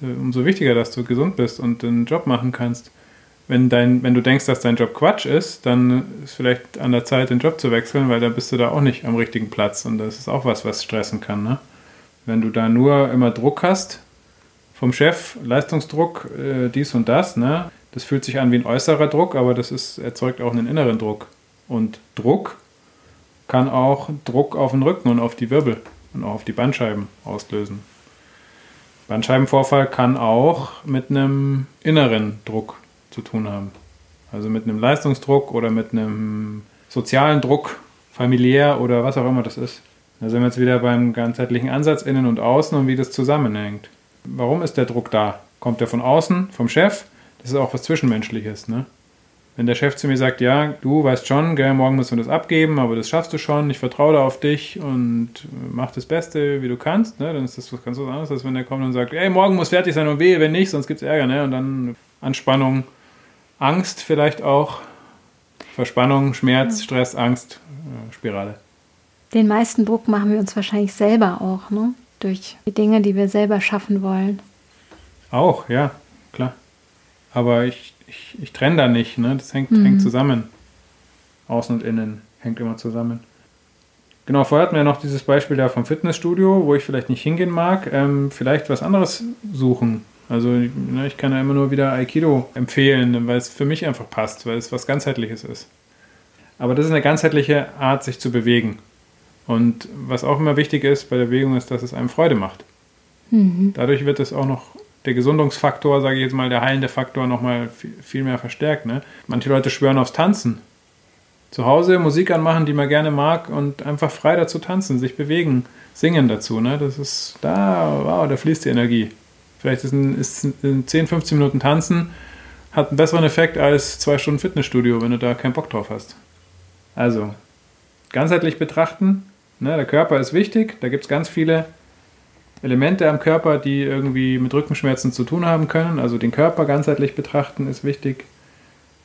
Äh, 0.00 0.06
umso 0.06 0.46
wichtiger, 0.46 0.74
dass 0.74 0.92
du 0.92 1.04
gesund 1.04 1.36
bist 1.36 1.60
und 1.60 1.82
den 1.82 2.06
Job 2.06 2.26
machen 2.26 2.50
kannst. 2.50 2.90
Wenn, 3.48 3.68
dein, 3.68 4.02
wenn 4.02 4.14
du 4.14 4.22
denkst, 4.22 4.46
dass 4.46 4.60
dein 4.60 4.76
Job 4.76 4.94
Quatsch 4.94 5.26
ist, 5.26 5.66
dann 5.66 6.04
ist 6.24 6.34
vielleicht 6.34 6.78
an 6.78 6.92
der 6.92 7.04
Zeit, 7.04 7.28
den 7.28 7.38
Job 7.38 7.60
zu 7.60 7.70
wechseln, 7.70 8.08
weil 8.08 8.20
dann 8.20 8.34
bist 8.34 8.50
du 8.50 8.56
da 8.56 8.70
auch 8.70 8.80
nicht 8.80 9.04
am 9.04 9.16
richtigen 9.16 9.50
Platz. 9.50 9.84
Und 9.84 9.98
das 9.98 10.18
ist 10.18 10.28
auch 10.28 10.46
was, 10.46 10.64
was 10.64 10.82
stressen 10.82 11.20
kann. 11.20 11.42
Ne? 11.42 11.58
Wenn 12.24 12.40
du 12.40 12.48
da 12.48 12.70
nur 12.70 13.10
immer 13.10 13.30
Druck 13.30 13.62
hast 13.62 14.00
vom 14.74 14.94
Chef, 14.94 15.36
Leistungsdruck, 15.44 16.30
äh, 16.38 16.68
dies 16.70 16.94
und 16.94 17.10
das, 17.10 17.36
ne? 17.36 17.70
das 17.92 18.04
fühlt 18.04 18.24
sich 18.24 18.40
an 18.40 18.52
wie 18.52 18.56
ein 18.56 18.66
äußerer 18.66 19.08
Druck, 19.08 19.34
aber 19.34 19.52
das 19.52 19.70
ist, 19.70 19.98
erzeugt 19.98 20.40
auch 20.40 20.52
einen 20.52 20.66
inneren 20.66 20.98
Druck. 20.98 21.26
Und 21.68 21.98
Druck 22.14 22.56
kann 23.48 23.68
auch 23.68 24.10
Druck 24.24 24.54
auf 24.54 24.70
den 24.70 24.82
Rücken 24.82 25.08
und 25.08 25.20
auf 25.20 25.34
die 25.34 25.50
Wirbel 25.50 25.80
und 26.14 26.22
auch 26.22 26.34
auf 26.34 26.44
die 26.44 26.52
Bandscheiben 26.52 27.08
auslösen. 27.24 27.82
Bandscheibenvorfall 29.08 29.86
kann 29.86 30.16
auch 30.18 30.84
mit 30.84 31.10
einem 31.10 31.66
inneren 31.82 32.40
Druck 32.44 32.76
zu 33.10 33.22
tun 33.22 33.48
haben. 33.48 33.72
Also 34.30 34.50
mit 34.50 34.64
einem 34.64 34.78
Leistungsdruck 34.78 35.52
oder 35.52 35.70
mit 35.70 35.92
einem 35.92 36.62
sozialen 36.90 37.40
Druck, 37.40 37.80
familiär 38.12 38.80
oder 38.80 39.02
was 39.02 39.16
auch 39.16 39.26
immer 39.26 39.42
das 39.42 39.56
ist. 39.56 39.80
Da 40.20 40.28
sind 40.28 40.40
wir 40.40 40.48
jetzt 40.48 40.60
wieder 40.60 40.80
beim 40.80 41.12
ganzheitlichen 41.12 41.70
Ansatz 41.70 42.02
innen 42.02 42.26
und 42.26 42.40
außen 42.40 42.76
und 42.76 42.86
wie 42.86 42.96
das 42.96 43.10
zusammenhängt. 43.10 43.88
Warum 44.24 44.62
ist 44.62 44.76
der 44.76 44.84
Druck 44.84 45.10
da? 45.10 45.40
Kommt 45.60 45.80
der 45.80 45.86
von 45.86 46.02
außen, 46.02 46.50
vom 46.50 46.68
Chef? 46.68 47.04
Das 47.40 47.50
ist 47.50 47.56
auch 47.56 47.72
was 47.72 47.84
Zwischenmenschliches, 47.84 48.68
ne? 48.68 48.84
Wenn 49.58 49.66
der 49.66 49.74
Chef 49.74 49.96
zu 49.96 50.06
mir 50.06 50.16
sagt, 50.16 50.40
ja, 50.40 50.74
du 50.82 51.02
weißt 51.02 51.26
schon, 51.26 51.56
gell, 51.56 51.74
morgen 51.74 51.96
müssen 51.96 52.16
wir 52.16 52.22
das 52.22 52.32
abgeben, 52.32 52.78
aber 52.78 52.94
das 52.94 53.08
schaffst 53.08 53.32
du 53.32 53.38
schon, 53.38 53.68
ich 53.70 53.80
vertraue 53.80 54.12
da 54.12 54.22
auf 54.22 54.38
dich 54.38 54.78
und 54.78 55.30
mach 55.72 55.90
das 55.90 56.06
Beste, 56.06 56.62
wie 56.62 56.68
du 56.68 56.76
kannst, 56.76 57.18
ne, 57.18 57.32
dann 57.32 57.44
ist 57.44 57.58
das 57.58 57.72
was 57.72 57.82
ganz 57.82 57.98
was 57.98 58.06
anderes, 58.06 58.30
als 58.30 58.44
wenn 58.44 58.54
der 58.54 58.62
kommt 58.62 58.84
und 58.84 58.92
sagt, 58.92 59.12
ey, 59.12 59.28
morgen 59.28 59.56
muss 59.56 59.70
fertig 59.70 59.94
sein 59.94 60.06
und 60.06 60.20
wehe, 60.20 60.38
wenn 60.38 60.52
nicht, 60.52 60.70
sonst 60.70 60.86
gibt 60.86 61.02
es 61.02 61.08
Ärger, 61.08 61.26
ne, 61.26 61.42
und 61.42 61.50
dann 61.50 61.96
Anspannung, 62.20 62.84
Angst 63.58 64.00
vielleicht 64.00 64.42
auch. 64.42 64.80
Verspannung, 65.74 66.34
Schmerz, 66.34 66.84
Stress, 66.84 67.16
Angst, 67.16 67.58
äh, 67.68 68.14
Spirale. 68.14 68.60
Den 69.34 69.48
meisten 69.48 69.84
Druck 69.84 70.06
machen 70.06 70.30
wir 70.30 70.38
uns 70.38 70.54
wahrscheinlich 70.54 70.92
selber 70.92 71.40
auch, 71.40 71.70
ne? 71.70 71.94
Durch 72.20 72.56
die 72.64 72.72
Dinge, 72.72 73.00
die 73.00 73.16
wir 73.16 73.28
selber 73.28 73.60
schaffen 73.60 74.02
wollen. 74.02 74.40
Auch, 75.32 75.68
ja, 75.68 75.90
klar. 76.32 76.54
Aber 77.34 77.64
ich, 77.64 77.94
ich, 78.08 78.36
ich 78.40 78.52
trenne 78.52 78.76
da 78.76 78.88
nicht, 78.88 79.18
ne? 79.18 79.36
Das 79.36 79.52
hängt, 79.54 79.70
hängt 79.70 80.02
zusammen. 80.02 80.44
Außen 81.46 81.76
und 81.76 81.82
innen 81.82 82.22
hängt 82.40 82.60
immer 82.60 82.76
zusammen. 82.76 83.20
Genau, 84.26 84.44
vorher 84.44 84.66
hatten 84.66 84.76
wir 84.76 84.84
noch 84.84 85.00
dieses 85.00 85.22
Beispiel 85.22 85.56
da 85.56 85.68
vom 85.68 85.86
Fitnessstudio, 85.86 86.66
wo 86.66 86.74
ich 86.74 86.84
vielleicht 86.84 87.08
nicht 87.08 87.22
hingehen 87.22 87.50
mag. 87.50 87.90
Ähm, 87.92 88.30
vielleicht 88.30 88.68
was 88.68 88.82
anderes 88.82 89.24
suchen. 89.52 90.04
Also 90.28 90.48
ne, 90.48 91.06
ich 91.06 91.16
kann 91.16 91.32
ja 91.32 91.40
immer 91.40 91.54
nur 91.54 91.70
wieder 91.70 91.92
Aikido 91.92 92.50
empfehlen, 92.54 93.26
weil 93.26 93.38
es 93.38 93.48
für 93.48 93.64
mich 93.64 93.86
einfach 93.86 94.08
passt, 94.10 94.44
weil 94.44 94.58
es 94.58 94.70
was 94.70 94.86
ganzheitliches 94.86 95.44
ist. 95.44 95.68
Aber 96.58 96.74
das 96.74 96.86
ist 96.86 96.92
eine 96.92 97.00
ganzheitliche 97.00 97.68
Art, 97.78 98.04
sich 98.04 98.20
zu 98.20 98.30
bewegen. 98.30 98.78
Und 99.46 99.88
was 100.06 100.24
auch 100.24 100.38
immer 100.38 100.58
wichtig 100.58 100.84
ist 100.84 101.08
bei 101.08 101.16
der 101.16 101.26
Bewegung, 101.26 101.56
ist, 101.56 101.70
dass 101.70 101.82
es 101.82 101.94
einem 101.94 102.10
Freude 102.10 102.34
macht. 102.34 102.64
Dadurch 103.74 104.04
wird 104.04 104.20
es 104.20 104.34
auch 104.34 104.44
noch 104.44 104.74
der 105.04 105.14
Gesundungsfaktor, 105.14 106.00
sage 106.00 106.16
ich 106.16 106.22
jetzt 106.22 106.34
mal, 106.34 106.48
der 106.48 106.60
heilende 106.60 106.88
Faktor 106.88 107.26
nochmal 107.26 107.70
viel, 108.02 108.24
mehr 108.24 108.38
verstärkt. 108.38 108.86
Ne? 108.86 109.02
Manche 109.26 109.48
Leute 109.48 109.70
schwören 109.70 109.98
aufs 109.98 110.12
Tanzen. 110.12 110.60
Zu 111.50 111.64
Hause 111.64 111.98
Musik 111.98 112.30
anmachen, 112.30 112.66
die 112.66 112.74
man 112.74 112.88
gerne 112.88 113.10
mag 113.10 113.48
und 113.48 113.86
einfach 113.86 114.10
frei 114.10 114.36
dazu 114.36 114.58
tanzen, 114.58 114.98
sich 114.98 115.16
bewegen, 115.16 115.64
singen 115.94 116.28
dazu. 116.28 116.60
Ne? 116.60 116.76
Das 116.78 116.98
ist 116.98 117.36
da, 117.40 118.02
wow, 118.04 118.28
da 118.28 118.36
fließt 118.36 118.66
die 118.66 118.68
Energie. 118.68 119.10
Vielleicht 119.58 119.84
ist, 119.84 119.92
ein, 119.92 120.18
ist 120.18 120.44
ein 120.44 120.86
10, 120.86 121.06
15 121.06 121.38
Minuten 121.38 121.58
Tanzen, 121.58 122.10
hat 122.72 122.88
einen 122.88 122.96
besseren 122.96 123.24
Effekt 123.24 123.56
als 123.56 123.98
zwei 123.98 124.18
Stunden 124.18 124.40
Fitnessstudio, 124.40 125.00
wenn 125.00 125.10
du 125.10 125.18
da 125.18 125.34
keinen 125.34 125.54
Bock 125.54 125.70
drauf 125.70 125.90
hast. 125.90 126.16
Also, 126.94 127.34
ganzheitlich 128.10 128.58
betrachten, 128.58 129.24
ne, 129.58 129.74
der 129.76 129.86
Körper 129.86 130.20
ist 130.20 130.32
wichtig, 130.32 130.80
da 130.80 130.88
gibt 130.88 131.04
es 131.04 131.08
ganz 131.08 131.28
viele 131.28 131.66
Elemente 132.62 133.08
am 133.08 133.20
Körper, 133.20 133.58
die 133.58 133.82
irgendwie 133.82 134.38
mit 134.38 134.52
Rückenschmerzen 134.52 135.12
zu 135.12 135.24
tun 135.24 135.44
haben 135.44 135.68
können. 135.68 135.98
Also 135.98 136.18
den 136.18 136.30
Körper 136.30 136.64
ganzheitlich 136.64 137.14
betrachten 137.14 137.68
ist 137.68 137.84
wichtig. 137.84 138.24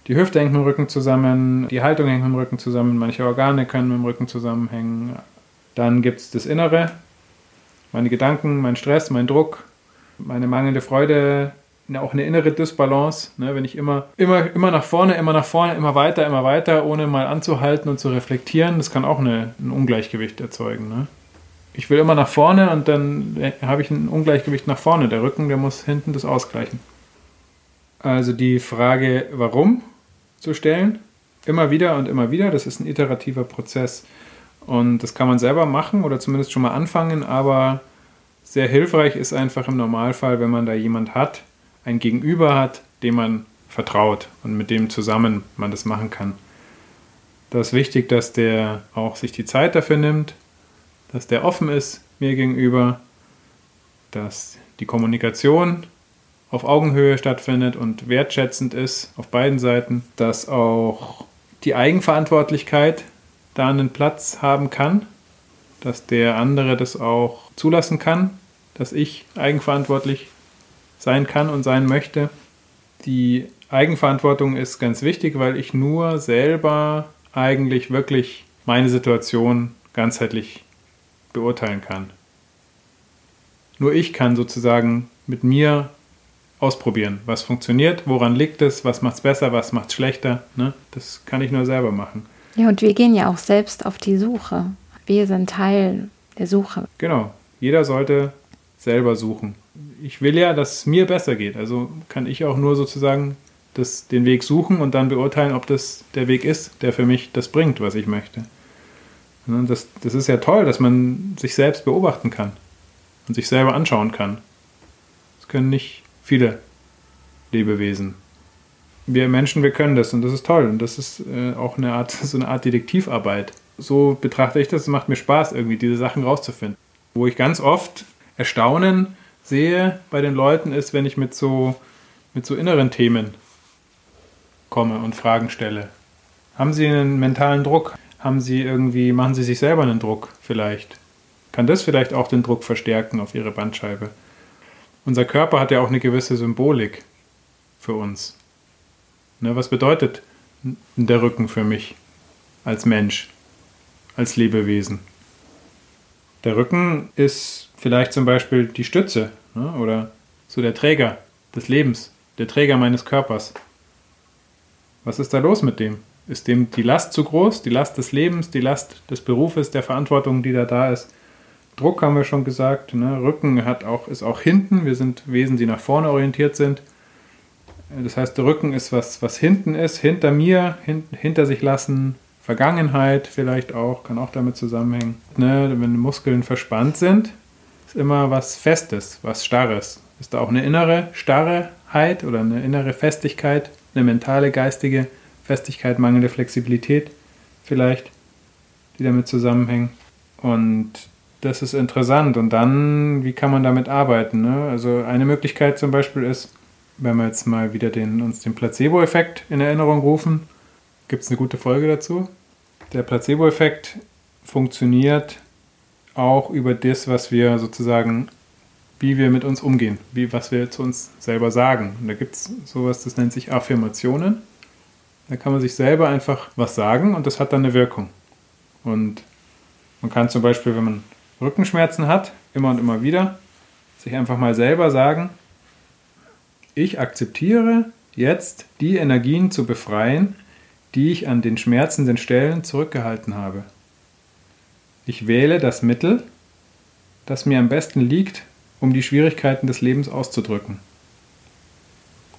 Die 0.07 0.15
Hüfte 0.15 0.39
hängt 0.39 0.51
mit 0.51 0.61
dem 0.61 0.65
Rücken 0.65 0.89
zusammen, 0.89 1.67
die 1.69 1.81
Haltung 1.81 2.07
hängt 2.07 2.23
mit 2.23 2.33
dem 2.33 2.35
Rücken 2.35 2.59
zusammen, 2.59 2.97
manche 2.97 3.25
Organe 3.25 3.65
können 3.65 3.87
mit 3.87 3.97
dem 3.97 4.05
Rücken 4.05 4.27
zusammenhängen. 4.27 5.15
Dann 5.75 6.01
gibt 6.01 6.19
es 6.19 6.31
das 6.31 6.45
Innere, 6.45 6.91
meine 7.93 8.09
Gedanken, 8.09 8.59
mein 8.59 8.75
Stress, 8.75 9.09
mein 9.11 9.27
Druck, 9.27 9.63
meine 10.17 10.47
mangelnde 10.47 10.81
Freude, 10.81 11.53
auch 11.95 12.13
eine 12.13 12.25
innere 12.25 12.51
Dysbalance, 12.51 13.31
ne, 13.37 13.55
wenn 13.55 13.65
ich 13.65 13.77
immer, 13.77 14.07
immer, 14.17 14.49
immer 14.53 14.71
nach 14.71 14.83
vorne, 14.83 15.15
immer 15.15 15.33
nach 15.33 15.45
vorne, 15.45 15.75
immer 15.75 15.95
weiter, 15.95 16.25
immer 16.25 16.43
weiter, 16.43 16.85
ohne 16.85 17.07
mal 17.07 17.27
anzuhalten 17.27 17.89
und 17.89 17.99
zu 17.99 18.09
reflektieren, 18.09 18.77
das 18.77 18.91
kann 18.91 19.05
auch 19.05 19.19
eine, 19.19 19.53
ein 19.59 19.71
Ungleichgewicht 19.71 20.41
erzeugen. 20.41 20.89
Ne? 20.89 21.07
Ich 21.73 21.89
will 21.89 21.99
immer 21.99 22.15
nach 22.15 22.27
vorne 22.27 22.69
und 22.69 22.87
dann 22.87 23.53
habe 23.61 23.81
ich 23.81 23.89
ein 23.89 24.07
Ungleichgewicht 24.07 24.67
nach 24.67 24.77
vorne. 24.77 25.09
Der 25.09 25.23
Rücken, 25.23 25.47
der 25.47 25.57
muss 25.57 25.83
hinten 25.83 26.13
das 26.13 26.23
ausgleichen. 26.23 26.79
Also 27.99 28.33
die 28.33 28.59
Frage, 28.59 29.27
warum 29.31 29.81
zu 30.39 30.53
stellen, 30.53 30.99
immer 31.45 31.71
wieder 31.71 31.97
und 31.97 32.07
immer 32.07 32.31
wieder, 32.31 32.51
das 32.51 32.67
ist 32.67 32.79
ein 32.79 32.87
iterativer 32.87 33.43
Prozess. 33.43 34.05
Und 34.65 34.99
das 34.99 35.13
kann 35.13 35.27
man 35.27 35.39
selber 35.39 35.65
machen 35.65 36.03
oder 36.03 36.19
zumindest 36.19 36.51
schon 36.51 36.61
mal 36.61 36.71
anfangen, 36.71 37.23
aber 37.23 37.81
sehr 38.43 38.67
hilfreich 38.67 39.15
ist 39.15 39.33
einfach 39.33 39.67
im 39.67 39.77
Normalfall, 39.77 40.39
wenn 40.39 40.49
man 40.49 40.65
da 40.65 40.73
jemand 40.73 41.15
hat, 41.15 41.41
ein 41.85 41.99
Gegenüber 41.99 42.55
hat, 42.55 42.81
dem 43.01 43.15
man 43.15 43.45
vertraut 43.67 44.27
und 44.43 44.55
mit 44.55 44.69
dem 44.69 44.89
zusammen 44.89 45.43
man 45.57 45.71
das 45.71 45.85
machen 45.85 46.09
kann. 46.09 46.33
Da 47.49 47.59
ist 47.59 47.73
wichtig, 47.73 48.09
dass 48.09 48.33
der 48.33 48.83
auch 48.93 49.15
sich 49.15 49.31
die 49.31 49.45
Zeit 49.45 49.75
dafür 49.75 49.97
nimmt, 49.97 50.33
dass 51.13 51.27
der 51.27 51.45
offen 51.45 51.69
ist 51.69 52.01
mir 52.19 52.35
gegenüber, 52.35 52.99
dass 54.11 54.57
die 54.79 54.85
Kommunikation 54.85 55.85
auf 56.49 56.63
Augenhöhe 56.63 57.17
stattfindet 57.17 57.75
und 57.75 58.09
wertschätzend 58.09 58.73
ist 58.73 59.13
auf 59.15 59.27
beiden 59.27 59.59
Seiten, 59.59 60.03
dass 60.15 60.49
auch 60.49 61.25
die 61.63 61.75
Eigenverantwortlichkeit 61.75 63.03
da 63.53 63.69
einen 63.69 63.89
Platz 63.89 64.39
haben 64.41 64.69
kann, 64.69 65.05
dass 65.81 66.05
der 66.05 66.35
andere 66.37 66.75
das 66.75 66.99
auch 66.99 67.51
zulassen 67.55 67.99
kann, 67.99 68.31
dass 68.73 68.91
ich 68.91 69.25
eigenverantwortlich 69.35 70.27
sein 70.99 71.27
kann 71.27 71.49
und 71.49 71.63
sein 71.63 71.85
möchte. 71.85 72.29
Die 73.05 73.47
Eigenverantwortung 73.69 74.55
ist 74.55 74.79
ganz 74.79 75.01
wichtig, 75.01 75.37
weil 75.37 75.57
ich 75.57 75.73
nur 75.73 76.19
selber 76.19 77.09
eigentlich 77.33 77.91
wirklich 77.91 78.45
meine 78.65 78.89
Situation 78.89 79.75
ganzheitlich 79.93 80.63
beurteilen 81.33 81.81
kann. 81.81 82.09
Nur 83.79 83.93
ich 83.93 84.13
kann 84.13 84.35
sozusagen 84.35 85.09
mit 85.27 85.43
mir 85.43 85.89
ausprobieren, 86.59 87.19
was 87.25 87.41
funktioniert, 87.41 88.03
woran 88.05 88.35
liegt 88.35 88.61
es, 88.61 88.85
was 88.85 89.01
macht 89.01 89.15
es 89.15 89.21
besser, 89.21 89.51
was 89.51 89.73
macht 89.73 89.89
es 89.89 89.95
schlechter. 89.95 90.43
Ne? 90.55 90.73
Das 90.91 91.21
kann 91.25 91.41
ich 91.41 91.51
nur 91.51 91.65
selber 91.65 91.91
machen. 91.91 92.25
Ja, 92.55 92.69
und 92.69 92.81
wir 92.81 92.93
gehen 92.93 93.15
ja 93.15 93.29
auch 93.29 93.37
selbst 93.37 93.85
auf 93.85 93.97
die 93.97 94.17
Suche. 94.17 94.67
Wir 95.05 95.27
sind 95.27 95.49
Teil 95.49 96.09
der 96.37 96.47
Suche. 96.47 96.87
Genau, 96.97 97.33
jeder 97.59 97.83
sollte 97.83 98.31
selber 98.77 99.15
suchen. 99.15 99.55
Ich 100.01 100.21
will 100.21 100.37
ja, 100.37 100.53
dass 100.53 100.73
es 100.73 100.85
mir 100.85 101.05
besser 101.05 101.35
geht. 101.35 101.57
Also 101.57 101.89
kann 102.09 102.27
ich 102.27 102.45
auch 102.45 102.57
nur 102.57 102.75
sozusagen 102.75 103.35
das, 103.73 104.07
den 104.07 104.25
Weg 104.25 104.43
suchen 104.43 104.79
und 104.79 104.93
dann 104.93 105.09
beurteilen, 105.09 105.53
ob 105.53 105.65
das 105.65 106.03
der 106.15 106.27
Weg 106.27 106.45
ist, 106.45 106.81
der 106.81 106.93
für 106.93 107.05
mich 107.05 107.31
das 107.33 107.47
bringt, 107.47 107.81
was 107.81 107.95
ich 107.95 108.07
möchte. 108.07 108.45
Ne, 109.45 109.65
das, 109.67 109.87
das 110.01 110.13
ist 110.13 110.27
ja 110.27 110.37
toll, 110.37 110.65
dass 110.65 110.79
man 110.79 111.35
sich 111.39 111.55
selbst 111.55 111.85
beobachten 111.85 112.29
kann 112.29 112.53
und 113.27 113.35
sich 113.35 113.47
selber 113.47 113.73
anschauen 113.73 114.11
kann. 114.11 114.37
Das 115.39 115.47
können 115.47 115.69
nicht 115.69 116.03
viele 116.23 116.59
Lebewesen. 117.51 118.15
Wir 119.05 119.27
Menschen, 119.27 119.63
wir 119.63 119.71
können 119.71 119.95
das 119.95 120.13
und 120.13 120.21
das 120.21 120.31
ist 120.31 120.45
toll. 120.45 120.65
Und 120.65 120.79
das 120.79 120.97
ist 120.97 121.21
äh, 121.21 121.53
auch 121.53 121.77
eine 121.77 121.93
Art, 121.93 122.11
so 122.23 122.37
eine 122.37 122.47
Art 122.47 122.65
Detektivarbeit. 122.65 123.51
So 123.77 124.17
betrachte 124.19 124.59
ich 124.59 124.67
das. 124.67 124.83
Es 124.83 124.87
macht 124.87 125.09
mir 125.09 125.15
Spaß, 125.15 125.51
irgendwie 125.51 125.77
diese 125.77 125.97
Sachen 125.97 126.23
rauszufinden. 126.23 126.77
Wo 127.13 127.27
ich 127.27 127.35
ganz 127.35 127.59
oft 127.59 128.05
Erstaunen 128.37 129.15
sehe 129.43 129.99
bei 130.09 130.21
den 130.21 130.33
Leuten 130.33 130.71
ist, 130.71 130.93
wenn 130.93 131.05
ich 131.05 131.17
mit 131.17 131.35
so, 131.35 131.75
mit 132.33 132.45
so 132.45 132.55
inneren 132.55 132.91
Themen 132.91 133.33
komme 134.69 134.99
und 134.99 135.15
Fragen 135.15 135.49
stelle. 135.49 135.89
Haben 136.57 136.73
Sie 136.73 136.87
einen 136.87 137.19
mentalen 137.19 137.63
Druck? 137.63 137.95
Haben 138.23 138.39
Sie 138.39 138.61
irgendwie, 138.61 139.11
machen 139.11 139.35
Sie 139.35 139.43
sich 139.43 139.59
selber 139.59 139.83
einen 139.83 139.99
Druck 139.99 140.29
vielleicht? 140.41 140.97
Kann 141.51 141.67
das 141.67 141.81
vielleicht 141.81 142.13
auch 142.13 142.29
den 142.29 142.41
Druck 142.41 142.63
verstärken 142.63 143.19
auf 143.19 143.35
Ihre 143.35 143.51
Bandscheibe? 143.51 144.11
Unser 145.03 145.25
Körper 145.25 145.59
hat 145.59 145.71
ja 145.71 145.81
auch 145.81 145.89
eine 145.89 145.99
gewisse 145.99 146.37
Symbolik 146.37 147.03
für 147.81 147.95
uns. 147.95 148.37
Ne, 149.41 149.57
was 149.57 149.67
bedeutet 149.67 150.21
der 150.95 151.21
Rücken 151.21 151.49
für 151.49 151.65
mich 151.65 151.95
als 152.63 152.85
Mensch, 152.85 153.29
als 154.15 154.37
Lebewesen? 154.37 154.99
Der 156.45 156.55
Rücken 156.55 157.09
ist 157.17 157.71
vielleicht 157.75 158.13
zum 158.13 158.23
Beispiel 158.23 158.67
die 158.67 158.85
Stütze 158.85 159.33
ne, 159.53 159.73
oder 159.73 160.11
so 160.47 160.61
der 160.61 160.73
Träger 160.73 161.17
des 161.53 161.67
Lebens, 161.67 162.13
der 162.37 162.47
Träger 162.47 162.77
meines 162.77 163.03
Körpers. 163.03 163.53
Was 165.03 165.19
ist 165.19 165.33
da 165.33 165.39
los 165.39 165.61
mit 165.61 165.81
dem? 165.81 165.97
Ist 166.27 166.47
dem 166.47 166.71
die 166.71 166.83
Last 166.83 167.13
zu 167.13 167.23
groß, 167.23 167.63
die 167.63 167.69
Last 167.69 167.97
des 167.97 168.11
Lebens, 168.11 168.49
die 168.49 168.61
Last 168.61 169.01
des 169.09 169.21
Berufes, 169.21 169.71
der 169.71 169.83
Verantwortung, 169.83 170.41
die 170.41 170.53
da 170.53 170.65
da 170.65 170.91
ist? 170.91 171.09
Druck 171.75 172.01
haben 172.01 172.15
wir 172.15 172.23
schon 172.23 172.43
gesagt. 172.43 172.93
Ne? 172.93 173.21
Rücken 173.21 173.65
hat 173.65 173.83
auch, 173.83 174.07
ist 174.07 174.23
auch 174.23 174.39
hinten. 174.39 174.85
Wir 174.85 174.95
sind 174.95 175.23
Wesen, 175.25 175.57
die 175.57 175.65
nach 175.65 175.79
vorne 175.79 176.09
orientiert 176.09 176.55
sind. 176.55 176.81
Das 177.89 178.17
heißt, 178.17 178.37
der 178.37 178.45
Rücken 178.45 178.73
ist 178.73 178.91
was, 178.91 179.21
was 179.21 179.37
hinten 179.37 179.75
ist, 179.75 179.97
hinter 179.97 180.31
mir, 180.31 180.77
hin, 180.83 181.03
hinter 181.11 181.45
sich 181.45 181.61
lassen, 181.61 182.15
Vergangenheit 182.41 183.27
vielleicht 183.27 183.73
auch, 183.73 184.03
kann 184.03 184.17
auch 184.17 184.31
damit 184.31 184.57
zusammenhängen. 184.57 185.15
Ne? 185.37 185.75
Wenn 185.77 185.97
Muskeln 185.97 186.43
verspannt 186.43 186.97
sind, 186.97 187.29
ist 187.87 187.95
immer 187.95 188.31
was 188.31 188.55
Festes, 188.55 189.19
was 189.21 189.45
Starres. 189.45 190.01
Ist 190.19 190.33
da 190.33 190.39
auch 190.39 190.49
eine 190.49 190.63
innere 190.63 191.09
Starrheit 191.13 192.23
oder 192.23 192.39
eine 192.39 192.63
innere 192.63 192.93
Festigkeit, 192.93 193.69
eine 193.93 194.03
mentale, 194.03 194.51
geistige 194.51 195.07
Festigkeit, 195.43 195.99
mangelnde 195.99 196.29
Flexibilität 196.29 197.11
vielleicht, 197.63 198.11
die 198.97 199.03
damit 199.03 199.27
zusammenhängen. 199.27 199.89
Und 200.37 200.91
das 201.41 201.61
ist 201.61 201.73
interessant. 201.73 202.37
Und 202.37 202.51
dann, 202.51 203.23
wie 203.23 203.33
kann 203.33 203.51
man 203.51 203.63
damit 203.63 203.89
arbeiten? 203.89 204.41
Ne? 204.41 204.69
Also 204.69 205.03
eine 205.03 205.25
Möglichkeit 205.25 205.77
zum 205.77 205.91
Beispiel 205.91 206.23
ist, 206.23 206.53
wenn 206.97 207.17
wir 207.17 207.25
jetzt 207.25 207.47
mal 207.47 207.73
wieder 207.73 207.89
den, 207.89 208.21
uns 208.21 208.39
den 208.41 208.55
Placebo-Effekt 208.55 209.43
in 209.49 209.61
Erinnerung 209.61 209.99
rufen, 209.99 210.41
gibt 211.07 211.23
es 211.23 211.29
eine 211.29 211.37
gute 211.37 211.57
Folge 211.57 211.87
dazu. 211.87 212.29
Der 212.93 213.03
Placebo-Effekt 213.03 213.97
funktioniert 214.43 215.39
auch 216.13 216.49
über 216.49 216.73
das, 216.75 217.07
was 217.07 217.31
wir 217.31 217.57
sozusagen, 217.57 218.29
wie 218.99 219.17
wir 219.17 219.29
mit 219.29 219.43
uns 219.43 219.61
umgehen, 219.61 219.97
wie, 220.11 220.31
was 220.31 220.51
wir 220.51 220.69
zu 220.69 220.83
uns 220.83 221.09
selber 221.19 221.49
sagen. 221.49 221.95
Und 221.99 222.07
da 222.07 222.13
gibt 222.13 222.35
es 222.35 222.51
sowas, 222.65 223.03
das 223.03 223.17
nennt 223.17 223.33
sich 223.33 223.51
Affirmationen. 223.51 224.43
Da 225.29 225.37
kann 225.37 225.53
man 225.53 225.61
sich 225.61 225.75
selber 225.75 226.09
einfach 226.09 226.49
was 226.55 226.75
sagen 226.75 227.15
und 227.15 227.25
das 227.25 227.39
hat 227.39 227.53
dann 227.53 227.63
eine 227.63 227.73
Wirkung. 227.73 228.09
Und 228.83 229.23
man 230.01 230.11
kann 230.11 230.29
zum 230.29 230.41
Beispiel, 230.41 230.75
wenn 230.75 230.83
man 230.83 231.03
Rückenschmerzen 231.39 232.07
hat, 232.07 232.33
immer 232.53 232.71
und 232.71 232.79
immer 232.79 233.01
wieder, 233.01 233.39
sich 233.99 234.15
einfach 234.15 234.37
mal 234.37 234.53
selber 234.53 234.91
sagen, 234.91 235.29
ich 236.75 236.99
akzeptiere 236.99 237.85
jetzt 238.15 238.65
die 238.81 238.97
Energien 238.97 239.51
zu 239.51 239.65
befreien, 239.65 240.35
die 240.95 241.11
ich 241.11 241.27
an 241.27 241.41
den 241.41 241.57
schmerzenden 241.57 242.17
Stellen 242.17 242.63
zurückgehalten 242.63 243.35
habe. 243.35 243.63
Ich 245.05 245.27
wähle 245.27 245.59
das 245.59 245.81
Mittel, 245.81 246.23
das 247.25 247.45
mir 247.45 247.59
am 247.59 247.69
besten 247.69 248.01
liegt, 248.01 248.43
um 248.79 248.93
die 248.93 249.03
Schwierigkeiten 249.03 249.67
des 249.67 249.81
Lebens 249.81 250.09
auszudrücken. 250.09 250.79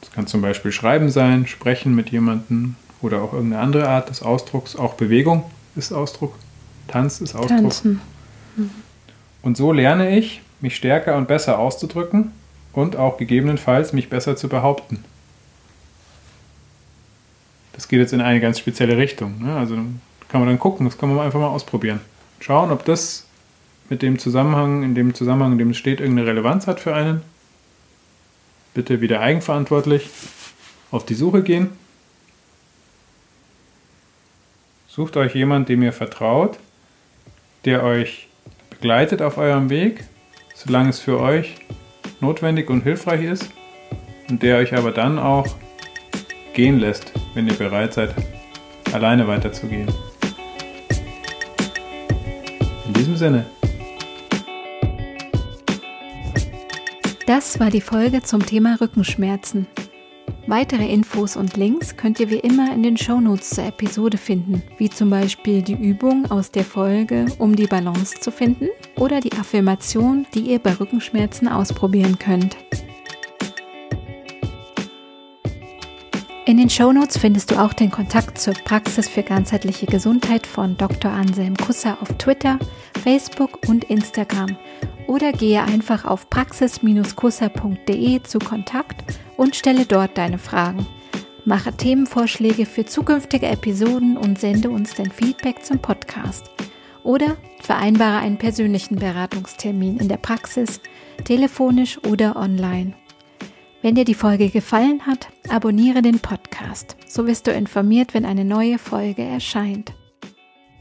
Das 0.04 0.12
kann 0.12 0.26
zum 0.26 0.42
Beispiel 0.42 0.70
Schreiben 0.70 1.08
sein, 1.08 1.46
Sprechen 1.46 1.94
mit 1.94 2.10
jemandem 2.10 2.76
oder 3.00 3.22
auch 3.22 3.32
irgendeine 3.32 3.62
andere 3.62 3.88
Art 3.88 4.10
des 4.10 4.22
Ausdrucks. 4.22 4.76
Auch 4.76 4.94
Bewegung 4.94 5.50
ist 5.76 5.92
Ausdruck, 5.92 6.34
Tanz 6.88 7.22
ist 7.22 7.34
Ausdruck. 7.34 7.58
Tanzen. 7.58 8.02
Mhm. 8.54 8.70
Und 9.40 9.56
so 9.56 9.72
lerne 9.72 10.18
ich, 10.18 10.42
mich 10.60 10.76
stärker 10.76 11.16
und 11.16 11.26
besser 11.26 11.58
auszudrücken 11.58 12.32
und 12.74 12.96
auch 12.96 13.16
gegebenenfalls 13.16 13.94
mich 13.94 14.10
besser 14.10 14.36
zu 14.36 14.48
behaupten. 14.50 15.02
Das 17.72 17.88
geht 17.88 18.00
jetzt 18.00 18.12
in 18.12 18.20
eine 18.20 18.40
ganz 18.40 18.58
spezielle 18.58 18.98
Richtung. 18.98 19.42
Ne? 19.42 19.56
Also 19.56 19.76
kann 20.28 20.40
man 20.40 20.48
dann 20.48 20.58
gucken, 20.58 20.84
das 20.84 20.98
kann 20.98 21.14
man 21.14 21.24
einfach 21.24 21.40
mal 21.40 21.48
ausprobieren. 21.48 22.00
Schauen, 22.40 22.70
ob 22.70 22.84
das 22.84 23.26
mit 23.88 24.02
dem 24.02 24.18
Zusammenhang, 24.18 24.82
in 24.82 24.94
dem 24.94 25.14
Zusammenhang, 25.14 25.52
in 25.52 25.58
dem 25.58 25.70
es 25.70 25.78
steht, 25.78 26.00
irgendeine 26.00 26.28
Relevanz 26.28 26.66
hat 26.66 26.78
für 26.78 26.94
einen. 26.94 27.22
Bitte 28.74 29.00
wieder 29.00 29.20
eigenverantwortlich 29.20 30.10
auf 30.90 31.06
die 31.06 31.14
Suche 31.14 31.42
gehen. 31.42 31.70
Sucht 34.88 35.16
euch 35.16 35.34
jemand, 35.34 35.68
dem 35.68 35.82
ihr 35.82 35.92
vertraut, 35.92 36.58
der 37.64 37.82
euch 37.82 38.28
begleitet 38.70 39.22
auf 39.22 39.38
eurem 39.38 39.70
Weg, 39.70 40.04
solange 40.54 40.90
es 40.90 41.00
für 41.00 41.20
euch 41.20 41.56
notwendig 42.20 42.70
und 42.70 42.82
hilfreich 42.82 43.24
ist 43.24 43.48
und 44.28 44.42
der 44.42 44.58
euch 44.58 44.74
aber 44.74 44.92
dann 44.92 45.18
auch 45.18 45.46
gehen 46.52 46.78
lässt, 46.78 47.12
wenn 47.34 47.48
ihr 47.48 47.54
bereit 47.54 47.94
seid, 47.94 48.14
alleine 48.92 49.26
weiterzugehen. 49.26 49.88
In 52.86 52.92
diesem 52.92 53.16
Sinne. 53.16 53.46
Das 57.26 57.58
war 57.58 57.70
die 57.70 57.80
Folge 57.80 58.22
zum 58.22 58.44
Thema 58.44 58.76
Rückenschmerzen. 58.82 59.66
Weitere 60.46 60.92
Infos 60.92 61.38
und 61.38 61.56
Links 61.56 61.96
könnt 61.96 62.20
ihr 62.20 62.28
wie 62.28 62.38
immer 62.38 62.70
in 62.74 62.82
den 62.82 62.98
Shownotes 62.98 63.48
zur 63.48 63.64
Episode 63.64 64.18
finden, 64.18 64.62
wie 64.76 64.90
zum 64.90 65.08
Beispiel 65.08 65.62
die 65.62 65.72
Übung 65.72 66.30
aus 66.30 66.50
der 66.50 66.64
Folge, 66.64 67.24
um 67.38 67.56
die 67.56 67.66
Balance 67.66 68.20
zu 68.20 68.30
finden, 68.30 68.68
oder 68.96 69.20
die 69.20 69.32
Affirmation, 69.32 70.26
die 70.34 70.50
ihr 70.50 70.58
bei 70.58 70.74
Rückenschmerzen 70.74 71.48
ausprobieren 71.48 72.18
könnt. 72.18 72.58
In 76.46 76.58
den 76.58 76.68
Shownotes 76.68 77.16
findest 77.16 77.50
du 77.50 77.56
auch 77.56 77.72
den 77.72 77.90
Kontakt 77.90 78.38
zur 78.38 78.52
Praxis 78.52 79.08
für 79.08 79.22
ganzheitliche 79.22 79.86
Gesundheit 79.86 80.46
von 80.46 80.76
Dr. 80.76 81.10
Anselm 81.10 81.56
Kusser 81.56 81.96
auf 82.02 82.08
Twitter, 82.18 82.58
Facebook 83.02 83.66
und 83.66 83.84
Instagram 83.84 84.58
oder 85.06 85.32
gehe 85.32 85.62
einfach 85.62 86.04
auf 86.04 86.28
praxis-kusser.de 86.28 88.22
zu 88.24 88.38
Kontakt 88.40 89.18
und 89.38 89.56
stelle 89.56 89.86
dort 89.86 90.18
deine 90.18 90.36
Fragen. 90.36 90.86
Mache 91.46 91.72
Themenvorschläge 91.72 92.66
für 92.66 92.84
zukünftige 92.84 93.46
Episoden 93.46 94.18
und 94.18 94.38
sende 94.38 94.68
uns 94.68 94.94
dein 94.94 95.10
Feedback 95.10 95.64
zum 95.64 95.78
Podcast. 95.78 96.50
Oder 97.04 97.38
vereinbare 97.62 98.18
einen 98.18 98.36
persönlichen 98.36 98.96
Beratungstermin 98.96 99.96
in 99.96 100.08
der 100.08 100.18
Praxis, 100.18 100.82
telefonisch 101.24 101.98
oder 102.04 102.36
online. 102.36 102.94
Wenn 103.84 103.96
dir 103.96 104.06
die 104.06 104.14
Folge 104.14 104.48
gefallen 104.48 105.06
hat, 105.06 105.28
abonniere 105.50 106.00
den 106.00 106.18
Podcast. 106.18 106.96
So 107.06 107.26
wirst 107.26 107.46
du 107.46 107.50
informiert, 107.50 108.14
wenn 108.14 108.24
eine 108.24 108.46
neue 108.46 108.78
Folge 108.78 109.20
erscheint. 109.20 109.92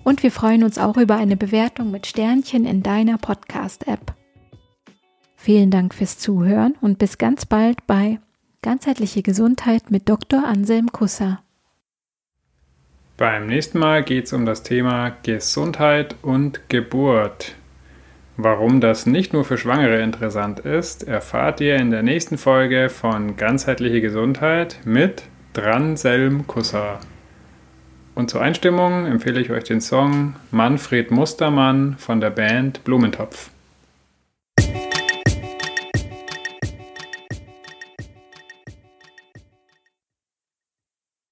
Und 0.06 0.24
wir 0.24 0.32
freuen 0.32 0.64
uns 0.64 0.78
auch 0.78 0.96
über 0.96 1.18
eine 1.18 1.36
Bewertung 1.36 1.92
mit 1.92 2.08
Sternchen 2.08 2.66
in 2.66 2.82
deiner 2.82 3.18
Podcast-App. 3.18 4.14
Vielen 5.36 5.70
Dank 5.70 5.94
fürs 5.94 6.18
Zuhören 6.18 6.76
und 6.80 6.98
bis 6.98 7.18
ganz 7.18 7.46
bald 7.46 7.86
bei 7.88 8.22
Ganzheitliche 8.62 9.22
Gesundheit 9.22 9.92
mit 9.92 10.08
Dr. 10.08 10.46
Anselm 10.46 10.90
Kusser. 10.94 11.44
Beim 13.18 13.48
nächsten 13.48 13.80
Mal 13.80 14.06
geht 14.06 14.28
es 14.28 14.32
um 14.32 14.46
das 14.46 14.64
Thema 14.64 15.10
Gesundheit 15.24 16.16
und 16.22 16.70
Geburt. 16.70 17.56
Warum 18.36 18.82
das 18.82 19.06
nicht 19.06 19.32
nur 19.32 19.46
für 19.46 19.60
Schwangere 19.60 20.02
interessant 20.02 20.60
ist, 20.60 21.08
erfahrt 21.08 21.62
ihr 21.62 21.76
in 21.76 21.92
der 21.92 22.02
nächsten 22.02 22.40
Folge 22.40 22.90
von 22.90 23.38
Ganzheitliche 23.38 24.02
Gesundheit 24.02 24.80
mit 24.86 25.24
Dranselm 25.54 26.48
Kusser. 26.48 27.00
Und 28.16 28.32
zur 28.32 28.42
Einstimmung 28.42 29.06
empfehle 29.06 29.40
ich 29.40 29.52
euch 29.52 29.66
den 29.66 29.82
Song 29.82 30.36
Manfred 30.50 31.12
Mustermann 31.12 31.96
von 32.00 32.22
der 32.22 32.32
Band 32.32 32.84
Blumentopf. 32.84 33.52